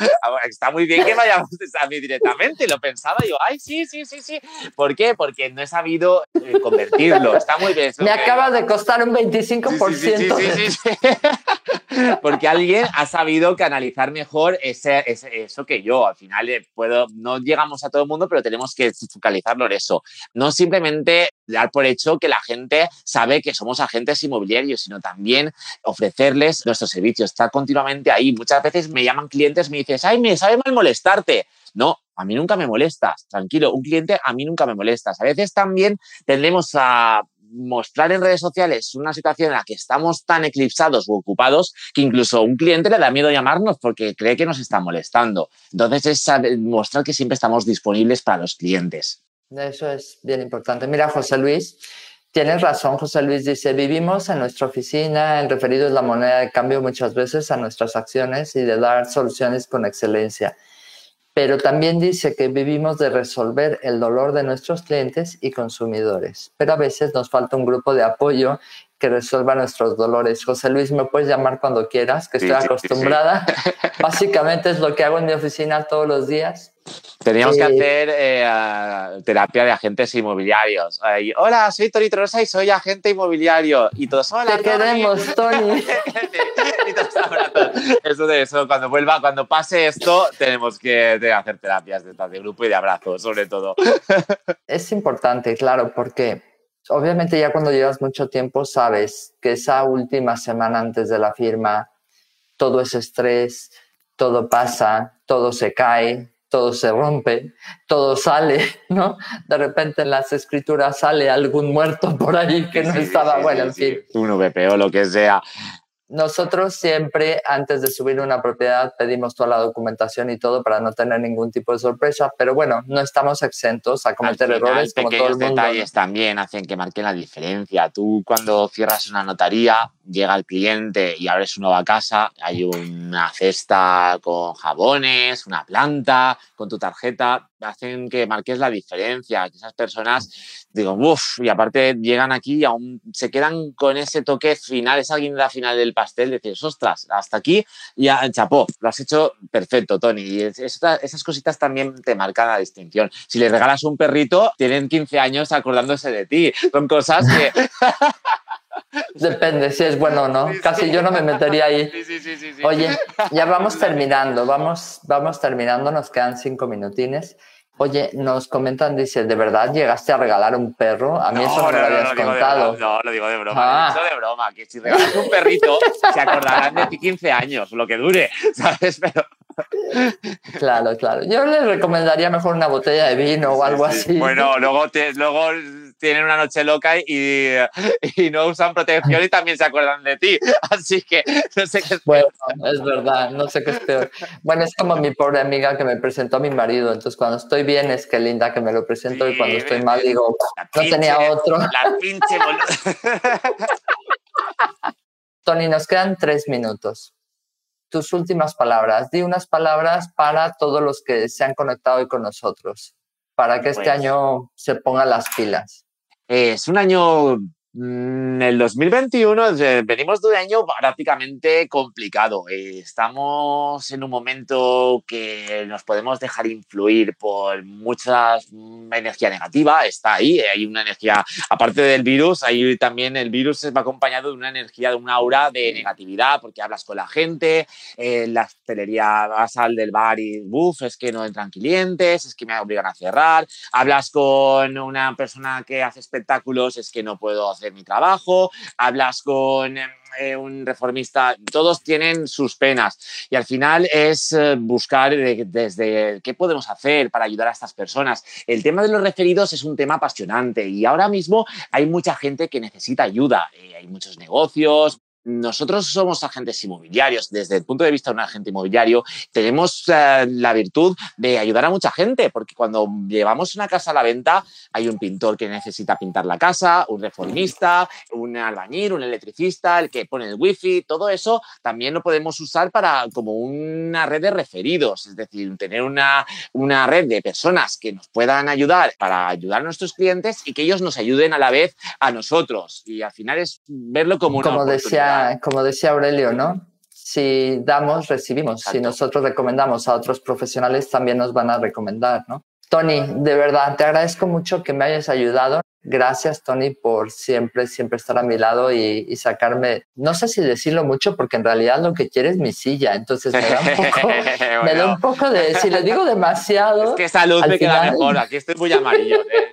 [0.47, 1.49] Está muy bien que vayamos
[1.81, 2.67] a mí directamente.
[2.67, 4.39] Lo pensaba yo, ay, sí, sí, sí, sí.
[4.75, 5.15] ¿Por qué?
[5.15, 7.35] Porque no he sabido eh, convertirlo.
[7.35, 7.91] Está muy bien.
[7.99, 9.93] Me acaba de costar un 25%.
[9.95, 10.89] Sí, sí, sí,
[12.21, 16.07] Porque alguien ha sabido canalizar mejor ese, eso que yo.
[16.07, 19.73] Al final eh, puedo, no llegamos a todo el mundo, pero tenemos que focalizarlo en
[19.73, 20.03] eso.
[20.33, 25.51] No simplemente dar por hecho que la gente sabe que somos agentes inmobiliarios, sino también
[25.83, 28.33] ofrecerles nuestros servicios, estar continuamente ahí.
[28.33, 31.47] Muchas veces me llaman clientes, me dices, ay, me sabe mal molestarte.
[31.73, 35.19] No, a mí nunca me molestas, tranquilo, un cliente a mí nunca me molestas.
[35.21, 37.21] A veces también tendemos a
[37.51, 42.01] mostrar en redes sociales una situación en la que estamos tan eclipsados o ocupados que
[42.01, 45.49] incluso un cliente le da miedo llamarnos porque cree que nos está molestando.
[45.71, 49.23] Entonces es mostrar que siempre estamos disponibles para los clientes.
[49.49, 50.87] Eso es bien importante.
[50.87, 51.77] Mira, José Luis,
[52.31, 56.51] tienes razón, José Luis dice, vivimos en nuestra oficina, el referido es la moneda de
[56.51, 60.55] cambio muchas veces a nuestras acciones y de dar soluciones con excelencia.
[61.33, 66.53] Pero también dice que vivimos de resolver el dolor de nuestros clientes y consumidores.
[66.57, 68.59] Pero a veces nos falta un grupo de apoyo
[69.01, 70.45] que resuelva nuestros dolores.
[70.45, 73.47] José Luis, me puedes llamar cuando quieras, que estoy acostumbrada.
[73.99, 76.75] Básicamente es lo que hago en mi oficina todos los días.
[77.23, 78.47] Teníamos que hacer eh,
[79.25, 81.01] terapia de agentes inmobiliarios.
[81.37, 83.89] Hola, soy Tony Trosa y soy agente inmobiliario.
[83.93, 85.83] Y todos, hola, Te queremos, Tony.
[88.03, 92.65] eso de eso, cuando vuelva, cuando pase esto, tenemos que hacer terapias de, de grupo
[92.65, 93.73] y de abrazo, sobre todo.
[94.67, 96.50] es importante, claro, porque
[96.89, 101.89] obviamente ya cuando llevas mucho tiempo sabes que esa última semana antes de la firma,
[102.57, 103.71] todo es estrés,
[104.15, 107.53] todo pasa, todo se cae, todo se rompe,
[107.87, 108.59] todo sale,
[108.89, 109.17] ¿no?
[109.47, 113.73] De repente en las escrituras sale algún muerto por ahí que no estaba, bueno, en
[113.73, 113.99] fin.
[114.13, 115.41] Un VP o lo que sea.
[116.11, 120.91] Nosotros siempre, antes de subir una propiedad, pedimos toda la documentación y todo para no
[120.91, 125.27] tener ningún tipo de sorpresa, pero bueno, no estamos exentos a cometer errores como todo
[125.27, 125.47] el mundo.
[125.47, 127.89] detalles también hacen que marquen la diferencia.
[127.91, 133.29] Tú cuando cierras una notaría, llega el cliente y abres una nueva casa, hay una
[133.29, 139.73] cesta con jabones, una planta, con tu tarjeta, hacen que marques la diferencia, que esas
[139.73, 144.99] personas digo, uff, y aparte llegan aquí y aún se quedan con ese toque final,
[144.99, 147.65] esa guinda final del pastel, decir, ostras, hasta aquí
[147.95, 150.21] ya chapó, lo has hecho perfecto, Tony.
[150.21, 153.09] Y esas cositas también te marcan la distinción.
[153.27, 156.53] Si le regalas un perrito, tienen 15 años acordándose de ti.
[156.71, 157.51] Son cosas que...
[159.13, 160.51] Depende si es bueno o no.
[160.61, 161.91] Casi yo no me metería ahí.
[162.63, 162.89] Oye,
[163.31, 167.37] ya vamos terminando, vamos, vamos terminando, nos quedan cinco minutines.
[167.83, 171.19] Oye, nos comentan, dice, ¿de verdad llegaste a regalar un perro?
[171.19, 172.77] A mí eso no, me lo habías contado.
[172.77, 173.95] no, lo digo de broma, ah.
[174.07, 175.79] de broma, que si regalas un perrito
[176.13, 178.99] se acordarán de ti 15 años, lo que dure, ¿sabes?
[179.01, 179.25] Pero...
[180.59, 181.23] Claro, claro.
[181.23, 184.15] Yo les recomendaría mejor una botella de vino o algo así.
[184.15, 185.49] Bueno, luego, te, luego
[186.01, 187.55] tienen una noche loca y,
[188.17, 190.39] y, no usan protección y también se acuerdan de ti.
[190.69, 191.23] Así que
[191.55, 192.27] no sé qué es Bueno,
[192.65, 194.11] es verdad, no sé qué es peor.
[194.41, 196.87] Bueno, es como mi pobre amiga que me presentó a mi marido.
[196.87, 200.01] Entonces, cuando estoy bien es que linda que me lo presento y cuando estoy mal
[200.01, 200.35] digo,
[200.75, 201.57] no tenía otro.
[201.57, 202.39] La pinche
[205.43, 207.13] Tony, nos quedan tres minutos.
[207.89, 209.09] Tus últimas palabras.
[209.11, 212.95] Di unas palabras para todos los que se han conectado hoy con nosotros,
[213.35, 215.85] para que este pues año se pongan las pilas.
[216.31, 217.39] Es un año
[217.73, 219.55] en mm, el 2021
[219.85, 222.43] venimos de un año prácticamente complicado.
[222.49, 229.85] Estamos en un momento que nos podemos dejar influir por mucha mm, energía negativa.
[229.85, 234.35] Está ahí, hay una energía, aparte del virus, ahí también el virus va acompañado de
[234.35, 239.27] una energía, de una aura de negatividad, porque hablas con la gente, en la hostelería
[239.27, 242.85] vas al del bar y, uff, es que no entran clientes, es que me obligan
[242.85, 243.47] a cerrar.
[243.71, 248.51] Hablas con una persona que hace espectáculos, es que no puedo hacer de mi trabajo,
[248.77, 249.77] hablas con
[250.19, 252.99] eh, un reformista, todos tienen sus penas
[253.29, 258.23] y al final es eh, buscar desde qué podemos hacer para ayudar a estas personas.
[258.45, 262.49] El tema de los referidos es un tema apasionante y ahora mismo hay mucha gente
[262.49, 267.29] que necesita ayuda, eh, hay muchos negocios, nosotros somos agentes inmobiliarios.
[267.29, 271.65] Desde el punto de vista de un agente inmobiliario, tenemos eh, la virtud de ayudar
[271.65, 275.47] a mucha gente, porque cuando llevamos una casa a la venta, hay un pintor que
[275.47, 280.83] necesita pintar la casa, un reformista, un albañil, un electricista, el que pone el wifi,
[280.83, 285.81] todo eso también lo podemos usar para como una red de referidos, es decir, tener
[285.81, 290.53] una, una red de personas que nos puedan ayudar para ayudar a nuestros clientes y
[290.53, 292.83] que ellos nos ayuden a la vez a nosotros.
[292.85, 296.67] Y al final es verlo como una decía decía, como decía Aurelio, ¿no?
[296.89, 298.61] Si damos, recibimos.
[298.61, 302.43] Si nosotros recomendamos a otros profesionales, también nos van a recomendar, ¿no?
[302.69, 305.59] Tony, de verdad, te agradezco mucho que me hayas ayudado.
[305.83, 310.85] Gracias, Tony, por siempre, siempre estar a mi lado y, sacarme, no sé si decirlo
[310.85, 314.07] mucho, porque en realidad lo que quiere es mi silla, entonces me da un poco,
[314.63, 316.91] me da un poco de, si le digo demasiado.
[316.91, 319.17] Es que esa luz me queda mejor, aquí estoy muy amarillo.
[319.17, 319.51] ¿eh?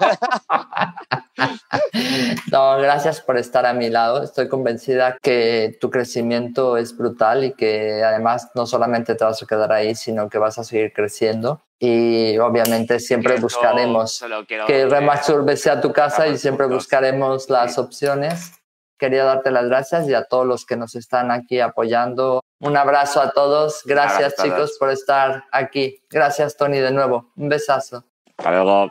[2.52, 4.22] no, gracias por estar a mi lado.
[4.22, 9.46] Estoy convencida que tu crecimiento es brutal y que además no solamente te vas a
[9.46, 11.62] quedar ahí, sino que vas a seguir creciendo.
[11.78, 14.24] Y obviamente siempre buscaremos
[14.66, 18.52] que Remax Urbe sea tu casa y siempre buscaremos las opciones.
[18.96, 22.40] Quería darte las gracias y a todos los que nos están aquí apoyando.
[22.60, 23.82] Un abrazo a todos.
[23.84, 26.00] Gracias, chicos por estar aquí.
[26.08, 27.32] Gracias Tony de nuevo.
[27.36, 28.04] Un besazo.
[28.38, 28.90] Hasta luego.